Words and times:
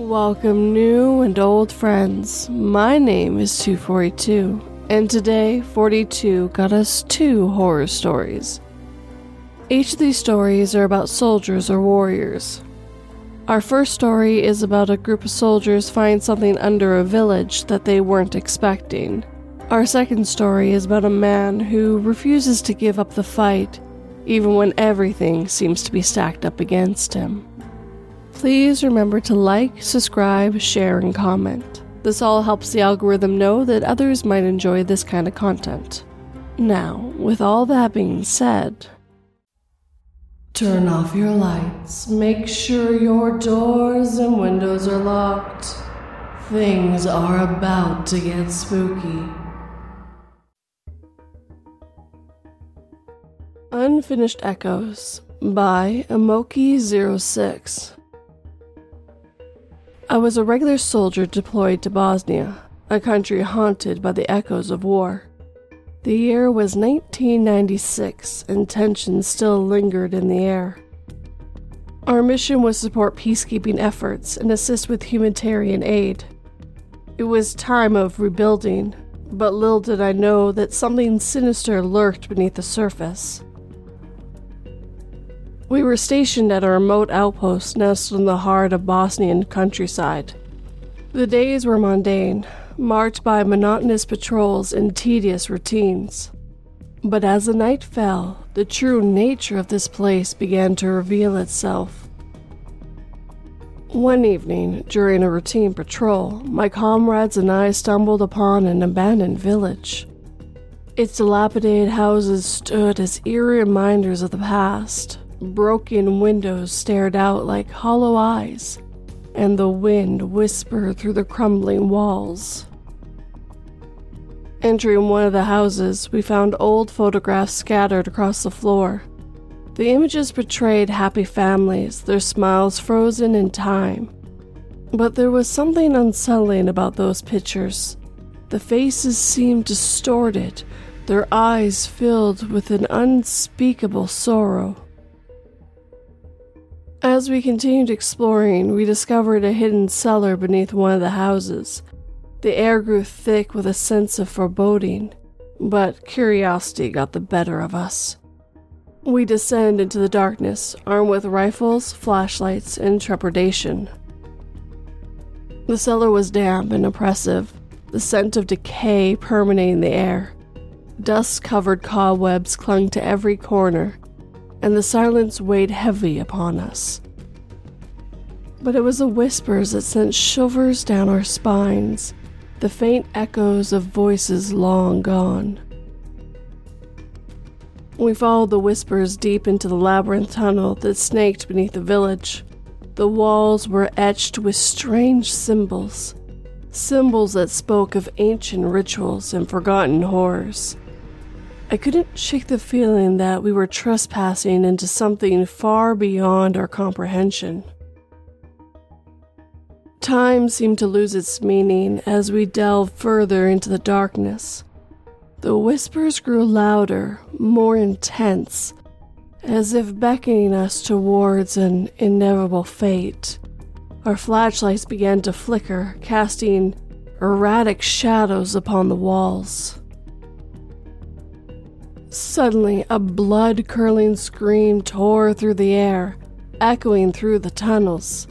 Welcome, 0.00 0.72
new 0.72 1.20
and 1.20 1.38
old 1.38 1.70
friends. 1.70 2.48
My 2.48 2.96
name 2.96 3.38
is 3.38 3.52
To42, 3.52 4.88
and 4.88 5.10
today 5.10 5.60
42 5.60 6.48
got 6.48 6.72
us 6.72 7.02
two 7.02 7.48
horror 7.48 7.86
stories. 7.86 8.62
Each 9.68 9.92
of 9.92 9.98
these 9.98 10.16
stories 10.16 10.74
are 10.74 10.84
about 10.84 11.10
soldiers 11.10 11.68
or 11.68 11.82
warriors. 11.82 12.62
Our 13.46 13.60
first 13.60 13.92
story 13.92 14.42
is 14.42 14.62
about 14.62 14.88
a 14.88 14.96
group 14.96 15.22
of 15.22 15.30
soldiers 15.30 15.90
find 15.90 16.22
something 16.22 16.56
under 16.56 16.96
a 16.96 17.04
village 17.04 17.66
that 17.66 17.84
they 17.84 18.00
weren't 18.00 18.34
expecting. 18.34 19.22
Our 19.68 19.84
second 19.84 20.26
story 20.26 20.72
is 20.72 20.86
about 20.86 21.04
a 21.04 21.10
man 21.10 21.60
who 21.60 21.98
refuses 21.98 22.62
to 22.62 22.72
give 22.72 22.98
up 22.98 23.12
the 23.12 23.22
fight, 23.22 23.78
even 24.24 24.54
when 24.54 24.72
everything 24.78 25.46
seems 25.46 25.82
to 25.82 25.92
be 25.92 26.00
stacked 26.00 26.46
up 26.46 26.58
against 26.58 27.12
him. 27.12 27.49
Please 28.40 28.82
remember 28.82 29.20
to 29.20 29.34
like, 29.34 29.82
subscribe, 29.82 30.58
share, 30.58 30.98
and 30.98 31.14
comment. 31.14 31.82
This 32.02 32.22
all 32.22 32.42
helps 32.42 32.72
the 32.72 32.80
algorithm 32.80 33.36
know 33.36 33.66
that 33.66 33.84
others 33.84 34.24
might 34.24 34.44
enjoy 34.44 34.82
this 34.82 35.04
kind 35.04 35.28
of 35.28 35.34
content. 35.34 36.06
Now, 36.56 37.12
with 37.18 37.42
all 37.42 37.66
that 37.66 37.92
being 37.92 38.24
said, 38.24 38.86
turn 40.54 40.88
off 40.88 41.14
your 41.14 41.32
lights, 41.32 42.08
make 42.08 42.48
sure 42.48 42.98
your 42.98 43.38
doors 43.38 44.16
and 44.16 44.40
windows 44.40 44.88
are 44.88 44.96
locked. 44.96 45.76
Things 46.48 47.04
are 47.04 47.44
about 47.44 48.06
to 48.06 48.20
get 48.20 48.50
spooky. 48.50 49.22
Unfinished 53.70 54.40
Echoes 54.42 55.20
by 55.42 56.06
Amoki06. 56.08 57.99
I 60.10 60.16
was 60.16 60.36
a 60.36 60.42
regular 60.42 60.76
soldier 60.76 61.24
deployed 61.24 61.82
to 61.82 61.88
Bosnia, 61.88 62.64
a 62.90 62.98
country 62.98 63.42
haunted 63.42 64.02
by 64.02 64.10
the 64.10 64.28
echoes 64.28 64.72
of 64.72 64.82
war. 64.82 65.22
The 66.02 66.16
year 66.16 66.50
was 66.50 66.74
1996, 66.74 68.44
and 68.48 68.68
tensions 68.68 69.28
still 69.28 69.64
lingered 69.64 70.12
in 70.12 70.26
the 70.26 70.44
air. 70.44 70.80
Our 72.08 72.24
mission 72.24 72.60
was 72.60 72.78
to 72.78 72.86
support 72.86 73.14
peacekeeping 73.14 73.78
efforts 73.78 74.36
and 74.36 74.50
assist 74.50 74.88
with 74.88 75.04
humanitarian 75.04 75.84
aid. 75.84 76.24
It 77.16 77.22
was 77.22 77.54
time 77.54 77.94
of 77.94 78.18
rebuilding, 78.18 78.96
but 79.30 79.54
little 79.54 79.78
did 79.78 80.00
I 80.00 80.10
know 80.10 80.50
that 80.50 80.72
something 80.72 81.20
sinister 81.20 81.84
lurked 81.84 82.28
beneath 82.28 82.54
the 82.54 82.62
surface. 82.62 83.44
We 85.70 85.84
were 85.84 85.96
stationed 85.96 86.50
at 86.50 86.64
a 86.64 86.68
remote 86.68 87.12
outpost 87.12 87.76
nestled 87.76 88.22
in 88.22 88.26
the 88.26 88.38
heart 88.38 88.72
of 88.72 88.84
Bosnian 88.84 89.44
countryside. 89.44 90.32
The 91.12 91.28
days 91.28 91.64
were 91.64 91.78
mundane, 91.78 92.44
marked 92.76 93.22
by 93.22 93.44
monotonous 93.44 94.04
patrols 94.04 94.72
and 94.72 94.96
tedious 94.96 95.48
routines. 95.48 96.32
But 97.04 97.22
as 97.22 97.46
the 97.46 97.54
night 97.54 97.84
fell, 97.84 98.44
the 98.54 98.64
true 98.64 99.00
nature 99.00 99.58
of 99.58 99.68
this 99.68 99.86
place 99.86 100.34
began 100.34 100.74
to 100.74 100.88
reveal 100.88 101.36
itself. 101.36 102.10
One 103.90 104.24
evening, 104.24 104.84
during 104.88 105.22
a 105.22 105.30
routine 105.30 105.72
patrol, 105.72 106.40
my 106.46 106.68
comrades 106.68 107.36
and 107.36 107.50
I 107.50 107.70
stumbled 107.70 108.22
upon 108.22 108.66
an 108.66 108.82
abandoned 108.82 109.38
village. 109.38 110.08
Its 110.96 111.16
dilapidated 111.18 111.90
houses 111.90 112.44
stood 112.44 112.98
as 112.98 113.20
eerie 113.24 113.60
reminders 113.60 114.22
of 114.22 114.32
the 114.32 114.38
past, 114.38 115.20
Broken 115.40 116.20
windows 116.20 116.70
stared 116.70 117.16
out 117.16 117.46
like 117.46 117.70
hollow 117.70 118.14
eyes, 118.14 118.78
and 119.34 119.58
the 119.58 119.70
wind 119.70 120.20
whispered 120.20 120.98
through 120.98 121.14
the 121.14 121.24
crumbling 121.24 121.88
walls. 121.88 122.66
Entering 124.60 125.08
one 125.08 125.24
of 125.24 125.32
the 125.32 125.44
houses, 125.44 126.12
we 126.12 126.20
found 126.20 126.54
old 126.60 126.90
photographs 126.90 127.54
scattered 127.54 128.06
across 128.06 128.42
the 128.42 128.50
floor. 128.50 129.02
The 129.76 129.88
images 129.88 130.30
portrayed 130.30 130.90
happy 130.90 131.24
families, 131.24 132.02
their 132.02 132.20
smiles 132.20 132.78
frozen 132.78 133.34
in 133.34 133.48
time. 133.48 134.14
But 134.92 135.14
there 135.14 135.30
was 135.30 135.48
something 135.48 135.96
unsettling 135.96 136.68
about 136.68 136.96
those 136.96 137.22
pictures. 137.22 137.96
The 138.50 138.60
faces 138.60 139.16
seemed 139.16 139.64
distorted, 139.64 140.64
their 141.06 141.26
eyes 141.32 141.86
filled 141.86 142.50
with 142.50 142.70
an 142.70 142.86
unspeakable 142.90 144.08
sorrow. 144.08 144.76
As 147.02 147.30
we 147.30 147.40
continued 147.40 147.88
exploring, 147.88 148.74
we 148.74 148.84
discovered 148.84 149.42
a 149.42 149.52
hidden 149.52 149.88
cellar 149.88 150.36
beneath 150.36 150.74
one 150.74 150.92
of 150.92 151.00
the 151.00 151.10
houses. 151.10 151.82
The 152.42 152.54
air 152.54 152.82
grew 152.82 153.04
thick 153.04 153.54
with 153.54 153.66
a 153.66 153.72
sense 153.72 154.18
of 154.18 154.28
foreboding, 154.28 155.14
but 155.58 156.04
curiosity 156.04 156.90
got 156.90 157.12
the 157.12 157.20
better 157.20 157.60
of 157.60 157.74
us. 157.74 158.18
We 159.02 159.24
descended 159.24 159.80
into 159.80 159.98
the 159.98 160.10
darkness, 160.10 160.76
armed 160.86 161.08
with 161.08 161.24
rifles, 161.24 161.90
flashlights, 161.90 162.76
and 162.76 163.00
trepidation. 163.00 163.88
The 165.68 165.78
cellar 165.78 166.10
was 166.10 166.30
damp 166.30 166.70
and 166.70 166.84
oppressive, 166.84 167.50
the 167.92 168.00
scent 168.00 168.36
of 168.36 168.46
decay 168.46 169.16
permeating 169.16 169.80
the 169.80 169.88
air. 169.88 170.34
Dust 171.00 171.42
covered 171.42 171.82
cobwebs 171.82 172.56
clung 172.56 172.90
to 172.90 173.02
every 173.02 173.38
corner, 173.38 173.96
and 174.62 174.76
the 174.76 174.82
silence 174.82 175.40
weighed 175.40 175.70
heavy 175.70 176.18
upon 176.18 176.58
us. 176.58 177.00
But 178.62 178.76
it 178.76 178.82
was 178.82 178.98
the 178.98 179.08
whispers 179.08 179.72
that 179.72 179.82
sent 179.82 180.14
shivers 180.14 180.84
down 180.84 181.08
our 181.08 181.24
spines, 181.24 182.12
the 182.60 182.68
faint 182.68 183.06
echoes 183.14 183.72
of 183.72 183.84
voices 183.84 184.52
long 184.52 185.00
gone. 185.00 185.58
We 187.96 188.14
followed 188.14 188.50
the 188.50 188.58
whispers 188.58 189.16
deep 189.16 189.46
into 189.46 189.68
the 189.68 189.74
labyrinth 189.74 190.32
tunnel 190.32 190.74
that 190.76 190.96
snaked 190.96 191.48
beneath 191.48 191.72
the 191.72 191.80
village. 191.80 192.44
The 192.94 193.08
walls 193.08 193.68
were 193.68 193.90
etched 193.96 194.38
with 194.38 194.56
strange 194.56 195.32
symbols, 195.32 196.14
symbols 196.70 197.32
that 197.34 197.50
spoke 197.50 197.94
of 197.94 198.08
ancient 198.18 198.64
rituals 198.64 199.32
and 199.34 199.48
forgotten 199.48 200.02
horrors. 200.02 200.76
I 201.72 201.76
couldn't 201.76 202.18
shake 202.18 202.48
the 202.48 202.58
feeling 202.58 203.18
that 203.18 203.44
we 203.44 203.52
were 203.52 203.68
trespassing 203.68 204.64
into 204.64 204.88
something 204.88 205.46
far 205.46 205.94
beyond 205.94 206.56
our 206.56 206.66
comprehension. 206.66 207.62
Time 210.00 210.48
seemed 210.48 210.80
to 210.80 210.88
lose 210.88 211.14
its 211.14 211.40
meaning 211.40 212.00
as 212.06 212.32
we 212.32 212.44
delved 212.44 212.94
further 212.94 213.48
into 213.48 213.68
the 213.68 213.78
darkness. 213.78 214.64
The 215.42 215.56
whispers 215.56 216.18
grew 216.18 216.44
louder, 216.44 217.20
more 217.38 217.76
intense, 217.76 218.74
as 219.44 219.72
if 219.72 219.98
beckoning 219.98 220.52
us 220.52 220.82
towards 220.82 221.56
an 221.56 221.88
inevitable 221.98 222.64
fate. 222.64 223.38
Our 224.04 224.16
flashlights 224.16 224.86
began 224.86 225.22
to 225.22 225.32
flicker, 225.32 225.96
casting 226.00 226.74
erratic 227.20 227.80
shadows 227.80 228.56
upon 228.56 228.88
the 228.88 228.96
walls. 228.96 229.79
Suddenly, 232.12 232.84
a 232.90 232.98
blood 232.98 233.68
curdling 233.68 234.16
scream 234.16 234.82
tore 234.82 235.32
through 235.32 235.54
the 235.54 235.74
air, 235.74 236.16
echoing 236.60 237.12
through 237.12 237.38
the 237.38 237.52
tunnels. 237.52 238.26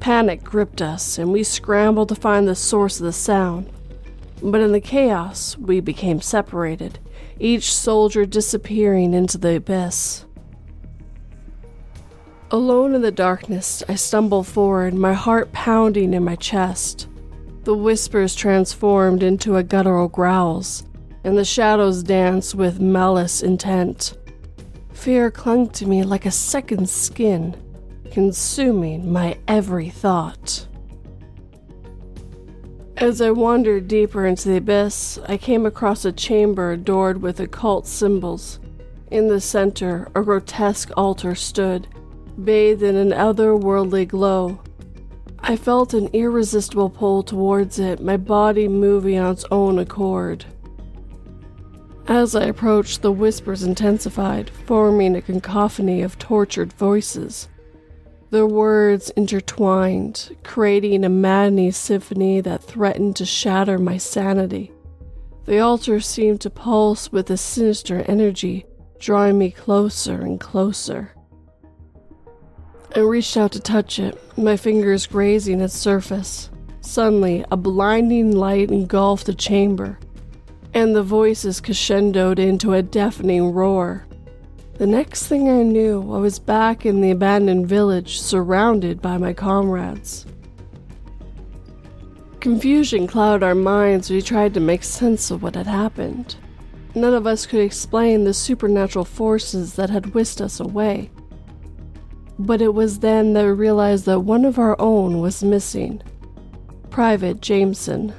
Panic 0.00 0.42
gripped 0.42 0.82
us, 0.82 1.16
and 1.16 1.30
we 1.32 1.44
scrambled 1.44 2.08
to 2.08 2.16
find 2.16 2.48
the 2.48 2.56
source 2.56 2.98
of 2.98 3.06
the 3.06 3.12
sound. 3.12 3.70
But 4.42 4.60
in 4.60 4.72
the 4.72 4.80
chaos, 4.80 5.56
we 5.56 5.78
became 5.78 6.20
separated, 6.20 6.98
each 7.38 7.72
soldier 7.72 8.26
disappearing 8.26 9.14
into 9.14 9.38
the 9.38 9.56
abyss. 9.56 10.24
Alone 12.50 12.96
in 12.96 13.02
the 13.02 13.12
darkness, 13.12 13.84
I 13.88 13.94
stumble 13.94 14.42
forward, 14.42 14.92
my 14.92 15.12
heart 15.12 15.52
pounding 15.52 16.14
in 16.14 16.24
my 16.24 16.34
chest. 16.34 17.06
The 17.62 17.76
whispers 17.76 18.34
transformed 18.34 19.22
into 19.22 19.54
a 19.54 19.62
guttural 19.62 20.08
growls 20.08 20.82
and 21.24 21.36
the 21.36 21.44
shadows 21.44 22.02
danced 22.02 22.54
with 22.54 22.80
malice 22.80 23.42
intent. 23.42 24.16
Fear 24.92 25.30
clung 25.30 25.68
to 25.70 25.86
me 25.86 26.02
like 26.02 26.26
a 26.26 26.30
second 26.30 26.88
skin, 26.88 27.56
consuming 28.10 29.10
my 29.12 29.38
every 29.48 29.88
thought. 29.88 30.66
As 32.96 33.22
I 33.22 33.30
wandered 33.30 33.88
deeper 33.88 34.26
into 34.26 34.50
the 34.50 34.58
abyss, 34.58 35.18
I 35.26 35.38
came 35.38 35.64
across 35.64 36.04
a 36.04 36.12
chamber 36.12 36.72
adored 36.72 37.22
with 37.22 37.40
occult 37.40 37.86
symbols. 37.86 38.60
In 39.10 39.28
the 39.28 39.40
center, 39.40 40.08
a 40.14 40.22
grotesque 40.22 40.90
altar 40.98 41.34
stood, 41.34 41.88
bathed 42.44 42.82
in 42.82 42.96
an 42.96 43.10
otherworldly 43.10 44.06
glow. 44.06 44.60
I 45.38 45.56
felt 45.56 45.94
an 45.94 46.10
irresistible 46.12 46.90
pull 46.90 47.22
towards 47.22 47.78
it, 47.78 48.02
my 48.02 48.18
body 48.18 48.68
moving 48.68 49.18
on 49.18 49.32
its 49.32 49.46
own 49.50 49.78
accord. 49.78 50.44
As 52.10 52.34
I 52.34 52.42
approached, 52.46 53.02
the 53.02 53.12
whispers 53.12 53.62
intensified, 53.62 54.50
forming 54.50 55.14
a 55.14 55.22
cacophony 55.22 56.02
of 56.02 56.18
tortured 56.18 56.72
voices. 56.72 57.48
Their 58.30 58.48
words 58.48 59.10
intertwined, 59.10 60.36
creating 60.42 61.04
a 61.04 61.08
maddening 61.08 61.70
symphony 61.70 62.40
that 62.40 62.64
threatened 62.64 63.14
to 63.14 63.24
shatter 63.24 63.78
my 63.78 63.96
sanity. 63.96 64.72
The 65.44 65.60
altar 65.60 66.00
seemed 66.00 66.40
to 66.40 66.50
pulse 66.50 67.12
with 67.12 67.30
a 67.30 67.36
sinister 67.36 68.04
energy, 68.08 68.66
drawing 68.98 69.38
me 69.38 69.52
closer 69.52 70.20
and 70.20 70.40
closer. 70.40 71.14
I 72.96 73.00
reached 73.00 73.36
out 73.36 73.52
to 73.52 73.60
touch 73.60 74.00
it, 74.00 74.20
my 74.36 74.56
fingers 74.56 75.06
grazing 75.06 75.60
its 75.60 75.78
surface. 75.78 76.50
Suddenly, 76.80 77.44
a 77.52 77.56
blinding 77.56 78.32
light 78.32 78.72
engulfed 78.72 79.26
the 79.26 79.34
chamber, 79.34 79.99
and 80.74 80.94
the 80.94 81.02
voices 81.02 81.60
crescendoed 81.60 82.38
into 82.38 82.72
a 82.72 82.82
deafening 82.82 83.52
roar. 83.52 84.06
The 84.74 84.86
next 84.86 85.26
thing 85.26 85.48
I 85.48 85.62
knew, 85.62 86.00
I 86.14 86.18
was 86.18 86.38
back 86.38 86.86
in 86.86 87.00
the 87.00 87.10
abandoned 87.10 87.66
village, 87.66 88.20
surrounded 88.20 89.02
by 89.02 89.18
my 89.18 89.32
comrades. 89.32 90.26
Confusion 92.40 93.06
clouded 93.06 93.42
our 93.42 93.54
minds 93.54 94.06
as 94.06 94.14
we 94.14 94.22
tried 94.22 94.54
to 94.54 94.60
make 94.60 94.82
sense 94.82 95.30
of 95.30 95.42
what 95.42 95.54
had 95.54 95.66
happened. 95.66 96.36
None 96.94 97.12
of 97.12 97.26
us 97.26 97.44
could 97.44 97.60
explain 97.60 98.24
the 98.24 98.32
supernatural 98.32 99.04
forces 99.04 99.74
that 99.74 99.90
had 99.90 100.14
whisked 100.14 100.40
us 100.40 100.58
away. 100.58 101.10
But 102.38 102.62
it 102.62 102.72
was 102.72 103.00
then 103.00 103.34
that 103.34 103.44
we 103.44 103.50
realized 103.50 104.06
that 104.06 104.20
one 104.20 104.46
of 104.46 104.58
our 104.58 104.80
own 104.80 105.20
was 105.20 105.44
missing 105.44 106.02
Private 106.88 107.42
Jameson. 107.42 108.14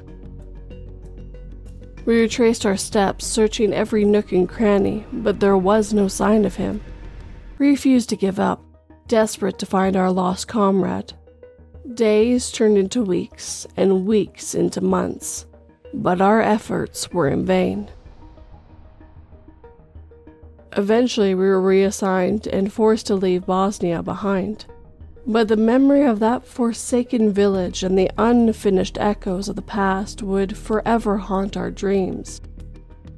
We 2.03 2.19
retraced 2.19 2.65
our 2.65 2.77
steps, 2.77 3.25
searching 3.27 3.73
every 3.73 4.05
nook 4.05 4.31
and 4.31 4.49
cranny, 4.49 5.05
but 5.13 5.39
there 5.39 5.57
was 5.57 5.93
no 5.93 6.07
sign 6.07 6.45
of 6.45 6.55
him. 6.55 6.81
We 7.59 7.69
refused 7.69 8.09
to 8.09 8.15
give 8.15 8.39
up, 8.39 8.63
desperate 9.07 9.59
to 9.59 9.67
find 9.67 9.95
our 9.95 10.11
lost 10.11 10.47
comrade. 10.47 11.13
Days 11.93 12.51
turned 12.51 12.77
into 12.77 13.03
weeks, 13.03 13.67
and 13.77 14.07
weeks 14.07 14.55
into 14.55 14.81
months, 14.81 15.45
but 15.93 16.21
our 16.21 16.41
efforts 16.41 17.11
were 17.11 17.27
in 17.27 17.45
vain. 17.45 17.89
Eventually, 20.75 21.35
we 21.35 21.45
were 21.45 21.61
reassigned 21.61 22.47
and 22.47 22.73
forced 22.73 23.07
to 23.07 23.15
leave 23.15 23.45
Bosnia 23.45 24.01
behind. 24.01 24.65
But 25.27 25.47
the 25.47 25.57
memory 25.57 26.03
of 26.03 26.19
that 26.19 26.45
forsaken 26.45 27.31
village 27.31 27.83
and 27.83 27.97
the 27.97 28.09
unfinished 28.17 28.97
echoes 28.99 29.47
of 29.47 29.55
the 29.55 29.61
past 29.61 30.23
would 30.23 30.57
forever 30.57 31.17
haunt 31.17 31.55
our 31.55 31.69
dreams. 31.69 32.41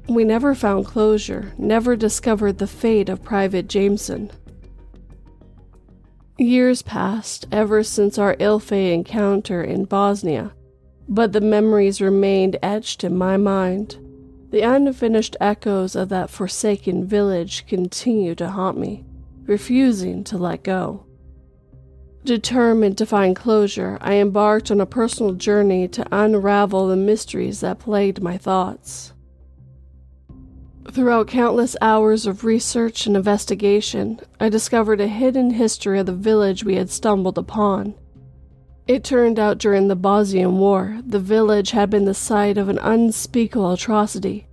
We 0.08 0.24
never 0.24 0.54
found 0.54 0.84
closure, 0.84 1.54
never 1.56 1.96
discovered 1.96 2.58
the 2.58 2.66
fate 2.66 3.08
of 3.08 3.22
Private 3.22 3.68
Jameson. 3.68 4.30
Years 6.36 6.82
passed 6.82 7.46
ever 7.50 7.82
since 7.82 8.18
our 8.18 8.36
ill 8.38 8.58
fated 8.58 8.92
encounter 8.92 9.62
in 9.62 9.84
Bosnia, 9.84 10.52
but 11.08 11.32
the 11.32 11.40
memories 11.40 12.02
remained 12.02 12.58
etched 12.62 13.02
in 13.02 13.16
my 13.16 13.38
mind. 13.38 13.98
The 14.50 14.60
unfinished 14.60 15.36
echoes 15.40 15.96
of 15.96 16.10
that 16.10 16.28
forsaken 16.28 17.06
village 17.06 17.66
continue 17.66 18.34
to 18.34 18.50
haunt 18.50 18.78
me, 18.78 19.04
refusing 19.46 20.22
to 20.24 20.36
let 20.36 20.64
go. 20.64 21.06
Determined 22.24 22.96
to 22.96 23.04
find 23.04 23.36
closure, 23.36 23.98
I 24.00 24.14
embarked 24.14 24.70
on 24.70 24.80
a 24.80 24.86
personal 24.86 25.34
journey 25.34 25.86
to 25.88 26.06
unravel 26.10 26.88
the 26.88 26.96
mysteries 26.96 27.60
that 27.60 27.78
plagued 27.78 28.22
my 28.22 28.38
thoughts. 28.38 29.12
Throughout 30.90 31.28
countless 31.28 31.76
hours 31.82 32.26
of 32.26 32.42
research 32.42 33.06
and 33.06 33.14
investigation, 33.14 34.20
I 34.40 34.48
discovered 34.48 35.02
a 35.02 35.06
hidden 35.06 35.50
history 35.50 35.98
of 35.98 36.06
the 36.06 36.14
village 36.14 36.64
we 36.64 36.76
had 36.76 36.88
stumbled 36.88 37.36
upon. 37.36 37.94
It 38.86 39.04
turned 39.04 39.38
out 39.38 39.58
during 39.58 39.88
the 39.88 39.96
Bosnian 39.96 40.56
War, 40.58 41.00
the 41.06 41.20
village 41.20 41.72
had 41.72 41.90
been 41.90 42.06
the 42.06 42.14
site 42.14 42.56
of 42.56 42.70
an 42.70 42.78
unspeakable 42.78 43.72
atrocity. 43.72 44.46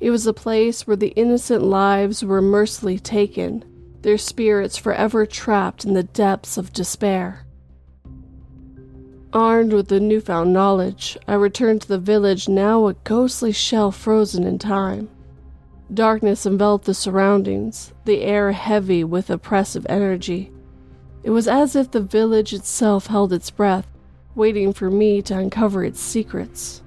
It 0.00 0.10
was 0.10 0.26
a 0.26 0.32
place 0.32 0.84
where 0.84 0.96
the 0.96 1.14
innocent 1.14 1.62
lives 1.62 2.24
were 2.24 2.42
mercilessly 2.42 2.98
taken 2.98 3.64
their 4.04 4.18
spirits 4.18 4.76
forever 4.76 5.24
trapped 5.24 5.84
in 5.84 5.94
the 5.94 6.02
depths 6.02 6.58
of 6.58 6.74
despair. 6.74 7.46
Armed 9.32 9.72
with 9.72 9.88
the 9.88 9.98
newfound 9.98 10.52
knowledge, 10.52 11.16
I 11.26 11.34
returned 11.34 11.80
to 11.82 11.88
the 11.88 11.98
village, 11.98 12.46
now 12.46 12.86
a 12.86 12.92
ghostly 12.92 13.50
shell 13.50 13.90
frozen 13.90 14.44
in 14.44 14.58
time. 14.58 15.08
Darkness 15.92 16.44
enveloped 16.44 16.84
the 16.84 16.92
surroundings, 16.92 17.94
the 18.04 18.20
air 18.20 18.52
heavy 18.52 19.04
with 19.04 19.30
oppressive 19.30 19.86
energy. 19.88 20.52
It 21.22 21.30
was 21.30 21.48
as 21.48 21.74
if 21.74 21.90
the 21.90 22.02
village 22.02 22.52
itself 22.52 23.06
held 23.06 23.32
its 23.32 23.50
breath, 23.50 23.86
waiting 24.34 24.74
for 24.74 24.90
me 24.90 25.22
to 25.22 25.38
uncover 25.38 25.82
its 25.82 25.98
secrets. 25.98 26.82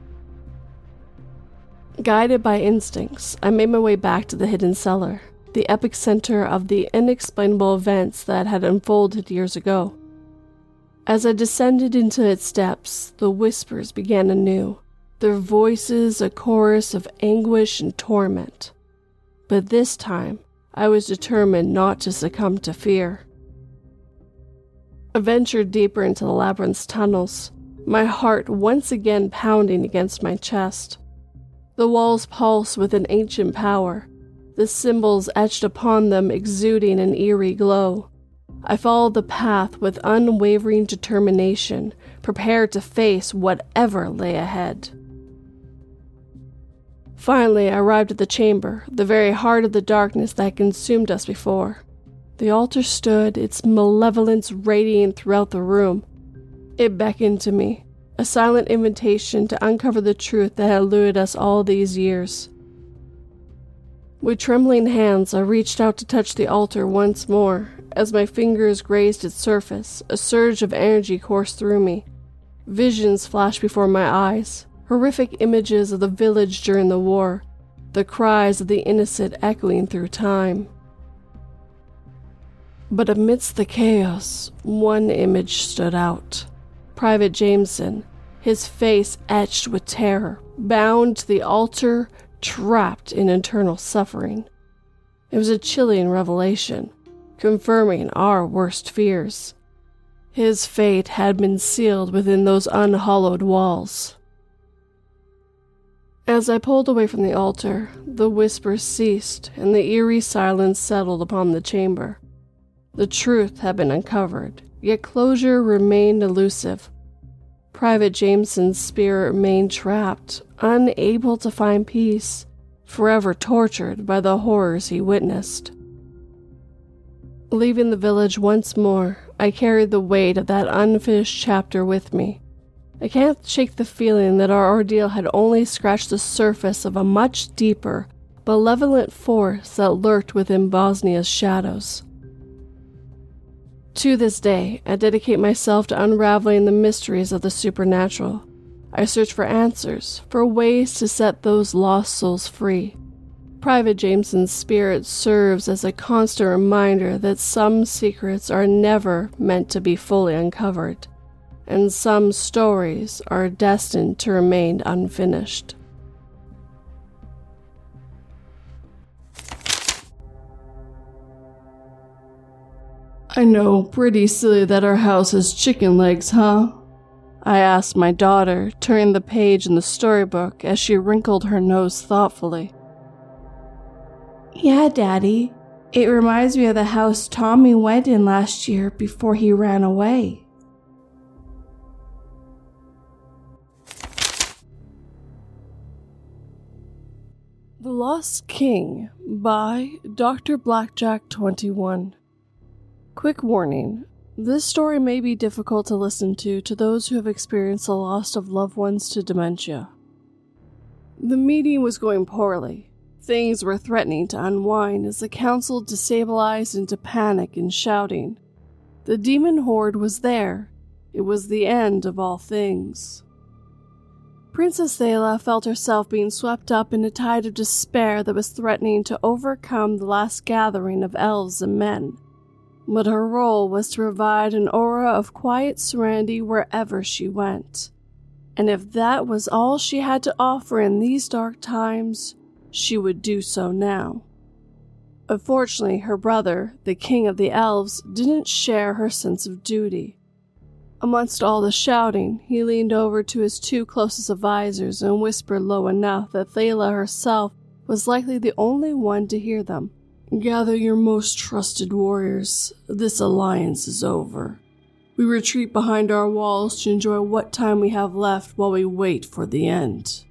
Guided 1.99 2.43
by 2.43 2.61
instincts, 2.61 3.35
I 3.41 3.49
made 3.49 3.69
my 3.69 3.79
way 3.79 3.95
back 3.95 4.27
to 4.27 4.35
the 4.35 4.45
hidden 4.45 4.75
cellar 4.75 5.21
the 5.57 5.65
epicenter 5.68 6.48
of 6.48 6.68
the 6.68 6.88
inexplainable 6.94 7.74
events 7.74 8.24
that 8.24 8.45
had 8.45 8.63
unfolded 8.63 9.31
years 9.31 9.56
ago. 9.56 9.92
As 11.07 11.25
I 11.25 11.33
descended 11.33 11.95
into 11.95 12.24
its 12.24 12.51
depths, 12.51 13.12
the 13.18 13.31
whispers 13.31 13.92
began 13.92 14.30
anew, 14.30 14.77
their 15.18 15.33
voices 15.33 16.21
a 16.21 16.30
chorus 16.30 16.94
of 16.94 17.07
anguish 17.21 17.81
and 17.81 17.98
torment. 17.98 18.71
But 19.48 19.69
this 19.69 19.98
time, 19.98 20.38
I 20.75 20.89
was 20.89 21.07
determined 21.07 21.74
not 21.74 22.00
to 22.01 22.12
succumb 22.12 22.60
to 22.60 22.71
fear. 22.71 23.21
I 25.15 25.19
ventured 25.19 25.71
deeper 25.71 26.03
into 26.03 26.24
the 26.24 26.33
labyrinth's 26.33 26.86
tunnels, 26.86 27.51
my 27.88 28.06
heart 28.06 28.48
once 28.48 28.92
again 28.92 29.31
pounding 29.31 29.83
against 29.83 30.21
my 30.21 30.36
chest. 30.36 31.00
The 31.77 31.88
walls 31.88 32.27
pulsed 32.27 32.77
with 32.77 32.94
an 32.94 33.07
ancient 33.10 33.56
power, 33.56 34.07
the 34.57 34.68
symbols 34.68 35.30
etched 35.36 35.63
upon 35.63 36.09
them 36.09 36.31
exuding 36.31 37.00
an 37.00 37.15
eerie 37.15 37.54
glow. 37.54 38.09
I 38.63 38.75
followed 38.75 39.13
the 39.13 39.21
path 39.24 39.77
with 39.77 40.00
unwavering 40.04 40.86
determination, 40.86 41.94
prepared 42.24 42.71
to 42.71 42.81
face 42.81 43.36
whatever 43.36 44.09
lay 44.09 44.36
ahead. 44.36 44.89
Finally, 47.15 47.69
I 47.69 47.77
arrived 47.77 48.09
at 48.12 48.18
the 48.18 48.25
chamber, 48.25 48.83
the 48.92 49.06
very 49.06 49.31
heart 49.31 49.63
of 49.63 49.74
the 49.74 49.81
darkness 49.81 50.33
that 50.33 50.56
consumed 50.56 51.12
us 51.12 51.25
before. 51.25 51.83
The 52.38 52.50
altar 52.50 52.81
stood, 52.81 53.38
its 53.38 53.63
malevolence 53.63 54.51
radiating 54.51 55.13
throughout 55.13 55.51
the 55.51 55.62
room. 55.62 56.03
It 56.79 56.98
beckoned 56.98 57.41
to 57.41 57.51
me, 57.51 57.86
a 58.17 58.25
silent 58.25 58.70
invitation 58.70 59.48
to 59.50 59.65
uncover 59.65 60.01
the 60.01 60.15
truth 60.15 60.55
that 60.55 60.67
had 60.67 60.77
eluded 60.77 61.15
us 61.15 61.36
all 61.36 61.63
these 61.63 61.96
years. 61.96 62.50
With 64.21 64.39
trembling 64.39 64.88
hands, 64.88 65.33
I 65.33 65.41
reached 65.41 65.79
out 65.79 65.97
to 65.97 66.05
touch 66.05 66.36
the 66.36 66.47
altar 66.47 66.88
once 66.88 67.29
more. 67.29 67.69
As 67.91 68.13
my 68.13 68.25
fingers 68.25 68.81
grazed 68.81 69.24
its 69.24 69.36
surface, 69.36 70.03
a 70.09 70.17
surge 70.17 70.62
of 70.62 70.74
energy 70.74 71.19
coursed 71.19 71.57
through 71.57 71.79
me. 71.79 72.05
Visions 72.65 73.27
flashed 73.27 73.62
before 73.62 73.88
my 73.88 74.09
eyes 74.09 74.65
horrific 74.88 75.36
images 75.41 75.91
of 75.91 76.00
the 76.00 76.07
village 76.07 76.62
during 76.62 76.88
the 76.88 77.00
war, 77.00 77.43
the 77.93 78.05
cries 78.05 78.62
of 78.62 78.67
the 78.67 78.79
innocent 78.79 79.36
echoing 79.41 79.86
through 79.86 80.07
time. 80.07 80.67
But 82.89 83.09
amidst 83.09 83.57
the 83.57 83.65
chaos, 83.65 84.51
one 84.63 85.09
image 85.09 85.63
stood 85.63 85.93
out 85.93 86.45
Private 86.95 87.33
Jameson, 87.33 88.05
his 88.39 88.67
face 88.67 89.17
etched 89.27 89.67
with 89.67 89.86
terror, 89.86 90.39
bound 90.57 91.17
to 91.17 91.27
the 91.27 91.41
altar 91.41 92.09
trapped 92.41 93.12
in 93.12 93.29
eternal 93.29 93.77
suffering. 93.77 94.46
It 95.32 95.38
was 95.38 95.50
a 95.50 95.58
chilling 95.58 96.10
revelation, 96.10 96.91
confirming 97.38 98.10
our 98.12 98.46
worst 98.46 98.89
fears. 98.89 99.53
His 100.32 100.65
fate 100.65 101.10
had 101.10 101.38
been 101.38 101.58
sealed 101.58 102.13
within 102.13 102.46
those 102.46 102.67
unhallowed 102.67 103.41
walls. 103.41 104.15
As 106.27 106.50
I 106.50 106.58
pulled 106.58 106.89
away 106.89 107.08
from 107.08 107.24
the 107.24 107.34
altar, 107.34 107.89
the 108.06 108.29
whispers 108.29 108.84
ceased 108.84 109.50
and 109.56 109.74
the 109.74 109.91
eerie 109.91 110.20
silence 110.20 110.77
settled 110.77 111.22
upon 111.22 111.51
the 111.51 111.62
chamber. 111.62 112.20
The 112.94 113.08
truth 113.08 113.60
had 113.60 113.75
been 113.77 113.91
uncovered, 113.91 114.62
yet 114.82 115.01
closure 115.01 115.63
remained 115.63 116.22
elusive. 116.22 116.89
Private 117.77 118.13
Jameson's 118.13 118.79
spirit 118.79 119.34
remained 119.34 119.69
trapped, 119.69 120.41
unable 120.62 121.38
to 121.38 121.51
find 121.51 121.86
peace, 121.86 122.48
forever 122.86 123.36
tortured 123.36 124.03
by 124.03 124.19
the 124.19 124.39
horrors 124.39 124.88
he 124.88 125.00
witnessed. 125.00 125.72
Leaving 127.51 127.91
the 127.91 127.96
village 127.96 128.39
once 128.39 128.75
more, 128.75 129.19
I 129.39 129.51
carried 129.51 129.91
the 129.91 130.00
weight 130.00 130.39
of 130.39 130.48
that 130.48 130.67
unfinished 130.67 131.39
chapter 131.39 131.86
with 131.86 132.15
me. 132.15 132.41
I 133.00 133.10
can't 133.10 133.46
shake 133.46 133.75
the 133.75 133.86
feeling 133.86 134.39
that 134.39 134.50
our 134.50 134.72
ordeal 134.72 135.10
had 135.10 135.27
only 135.31 135.63
scratched 135.63 136.10
the 136.10 136.17
surface 136.17 136.84
of 136.84 136.96
a 136.96 137.03
much 137.03 137.55
deeper, 137.55 138.07
malevolent 138.48 139.13
force 139.13 139.75
that 139.75 139.91
lurked 139.91 140.34
within 140.34 140.69
Bosnia's 140.69 141.27
shadows. 141.27 142.01
To 143.98 144.16
this 144.16 144.39
day, 144.39 144.84
I 144.86 144.96
dedicate 144.96 145.39
myself 145.39 145.88
to 145.88 146.00
unraveling 146.00 146.66
the 146.66 146.72
mysteries 146.72 147.32
of 147.32 147.42
the 147.42 147.50
supernatural. 147.50 148.44
I 148.94 149.06
search 149.06 149.34
for 149.34 149.44
answers, 149.44 150.22
for 150.30 150.46
ways 150.46 150.94
to 151.00 151.08
set 151.08 151.42
those 151.42 151.74
lost 151.74 152.13
souls 152.13 152.48
free. 152.48 152.96
Private 153.60 153.96
Jameson's 153.96 154.51
spirit 154.51 155.08
serves 155.08 155.68
as 155.68 155.84
a 155.84 155.92
constant 155.92 156.48
reminder 156.48 157.18
that 157.18 157.39
some 157.39 157.86
secrets 157.86 158.51
are 158.51 158.68
never 158.68 159.32
meant 159.39 159.68
to 159.72 159.82
be 159.82 159.96
fully 159.96 160.36
uncovered, 160.36 161.08
and 161.66 161.92
some 161.92 162.32
stories 162.32 163.20
are 163.25 163.50
destined 163.50 164.20
to 164.20 164.32
remain 164.32 164.84
unfinished. 164.86 165.74
I 173.38 173.44
know, 173.44 173.84
pretty 173.84 174.25
silly 174.25 174.65
that 174.65 174.84
our 174.84 174.96
house 174.96 175.29
has 175.29 175.53
chicken 175.53 175.96
legs, 175.96 176.32
huh? 176.32 176.72
I 177.44 177.60
asked 177.60 177.96
my 177.96 178.12
daughter, 178.12 178.72
turning 178.79 179.13
the 179.13 179.22
page 179.22 179.67
in 179.67 179.75
the 179.75 179.82
storybook 179.84 180.65
as 180.65 180.79
she 180.79 180.98
wrinkled 180.98 181.44
her 181.44 181.62
nose 181.62 182.01
thoughtfully. 182.01 182.74
Yeah, 184.56 184.89
Daddy. 184.91 185.53
It 185.94 186.08
reminds 186.08 186.58
me 186.58 186.65
of 186.65 186.74
the 186.74 186.86
house 186.86 187.27
Tommy 187.27 187.75
went 187.75 188.08
in 188.08 188.25
last 188.25 188.67
year 188.67 188.89
before 188.89 189.36
he 189.36 189.53
ran 189.53 189.84
away. 189.84 190.48
The 197.79 197.91
Lost 197.91 198.48
King 198.48 199.12
by 199.27 199.91
Dr. 200.15 200.58
Blackjack 200.58 201.29
21. 201.29 202.16
Quick 203.17 203.41
warning 203.41 204.05
this 204.38 204.63
story 204.63 205.00
may 205.00 205.19
be 205.21 205.33
difficult 205.33 205.88
to 205.88 205.95
listen 205.95 206.36
to 206.36 206.62
to 206.62 206.75
those 206.75 207.07
who 207.07 207.15
have 207.15 207.25
experienced 207.25 207.88
the 207.88 207.95
loss 207.95 208.36
of 208.36 208.50
loved 208.50 208.77
ones 208.77 209.09
to 209.09 209.24
dementia. 209.24 209.89
The 211.19 211.36
meeting 211.36 211.81
was 211.81 211.97
going 211.97 212.27
poorly. 212.27 212.91
Things 213.19 213.65
were 213.65 213.79
threatening 213.79 214.27
to 214.27 214.43
unwind 214.43 215.07
as 215.07 215.19
the 215.19 215.29
council 215.29 215.83
destabilized 215.83 216.77
into 216.77 216.95
panic 216.95 217.57
and 217.57 217.74
shouting. 217.74 218.38
The 219.05 219.17
demon 219.17 219.63
horde 219.63 219.95
was 219.95 220.19
there. 220.19 220.69
It 221.12 221.21
was 221.21 221.47
the 221.47 221.65
end 221.65 222.05
of 222.05 222.19
all 222.19 222.38
things. 222.38 223.24
Princess 224.53 224.95
Thela 225.00 225.41
felt 225.41 225.65
herself 225.65 226.07
being 226.07 226.29
swept 226.29 226.71
up 226.71 226.93
in 226.93 227.03
a 227.03 227.09
tide 227.09 227.47
of 227.47 227.55
despair 227.55 228.21
that 228.21 228.36
was 228.36 228.50
threatening 228.50 229.03
to 229.05 229.19
overcome 229.24 229.97
the 229.97 230.05
last 230.05 230.45
gathering 230.45 231.03
of 231.03 231.15
elves 231.15 231.63
and 231.63 231.79
men 231.79 232.15
but 232.88 233.06
her 233.06 233.27
role 233.27 233.67
was 233.67 233.89
to 233.89 233.98
provide 233.98 234.53
an 234.53 234.67
aura 234.70 235.12
of 235.12 235.34
quiet 235.34 235.79
serenity 235.79 236.41
wherever 236.41 237.03
she 237.03 237.27
went. 237.27 237.91
And 238.56 238.70
if 238.70 238.91
that 238.94 239.27
was 239.27 239.48
all 239.48 239.77
she 239.77 240.00
had 240.00 240.24
to 240.24 240.36
offer 240.39 240.79
in 240.79 241.00
these 241.00 241.27
dark 241.27 241.60
times, 241.60 242.36
she 242.72 242.98
would 242.98 243.22
do 243.22 243.41
so 243.41 243.72
now. 243.72 244.24
Unfortunately, 245.29 246.00
her 246.00 246.15
brother, 246.15 246.77
the 246.86 246.96
king 246.96 247.27
of 247.27 247.38
the 247.38 247.51
elves, 247.51 248.01
didn't 248.13 248.48
share 248.48 248.94
her 248.94 249.10
sense 249.10 249.46
of 249.46 249.63
duty. 249.63 250.17
Amongst 251.01 251.44
all 251.44 251.62
the 251.62 251.72
shouting, 251.72 252.39
he 252.46 252.63
leaned 252.63 252.94
over 252.94 253.22
to 253.22 253.41
his 253.41 253.60
two 253.60 253.86
closest 253.86 254.29
advisers 254.29 255.01
and 255.01 255.22
whispered 255.22 255.62
low 255.62 255.88
enough 255.88 256.32
that 256.32 256.50
Thela 256.50 256.91
herself 256.91 257.53
was 257.86 258.08
likely 258.08 258.38
the 258.38 258.53
only 258.58 258.94
one 258.94 259.27
to 259.27 259.38
hear 259.38 259.62
them. 259.62 259.91
Gather 260.27 260.75
your 260.75 260.98
most 260.98 261.38
trusted 261.38 261.93
warriors. 261.93 262.74
This 262.86 263.22
alliance 263.22 263.88
is 263.88 264.03
over. 264.03 264.60
We 265.15 265.24
retreat 265.24 265.72
behind 265.72 266.12
our 266.12 266.29
walls 266.29 266.84
to 266.84 266.91
enjoy 266.91 267.22
what 267.22 267.53
time 267.53 267.79
we 267.79 267.89
have 267.91 268.13
left 268.13 268.57
while 268.57 268.72
we 268.72 268.84
wait 268.84 269.25
for 269.25 269.46
the 269.46 269.69
end. 269.69 270.25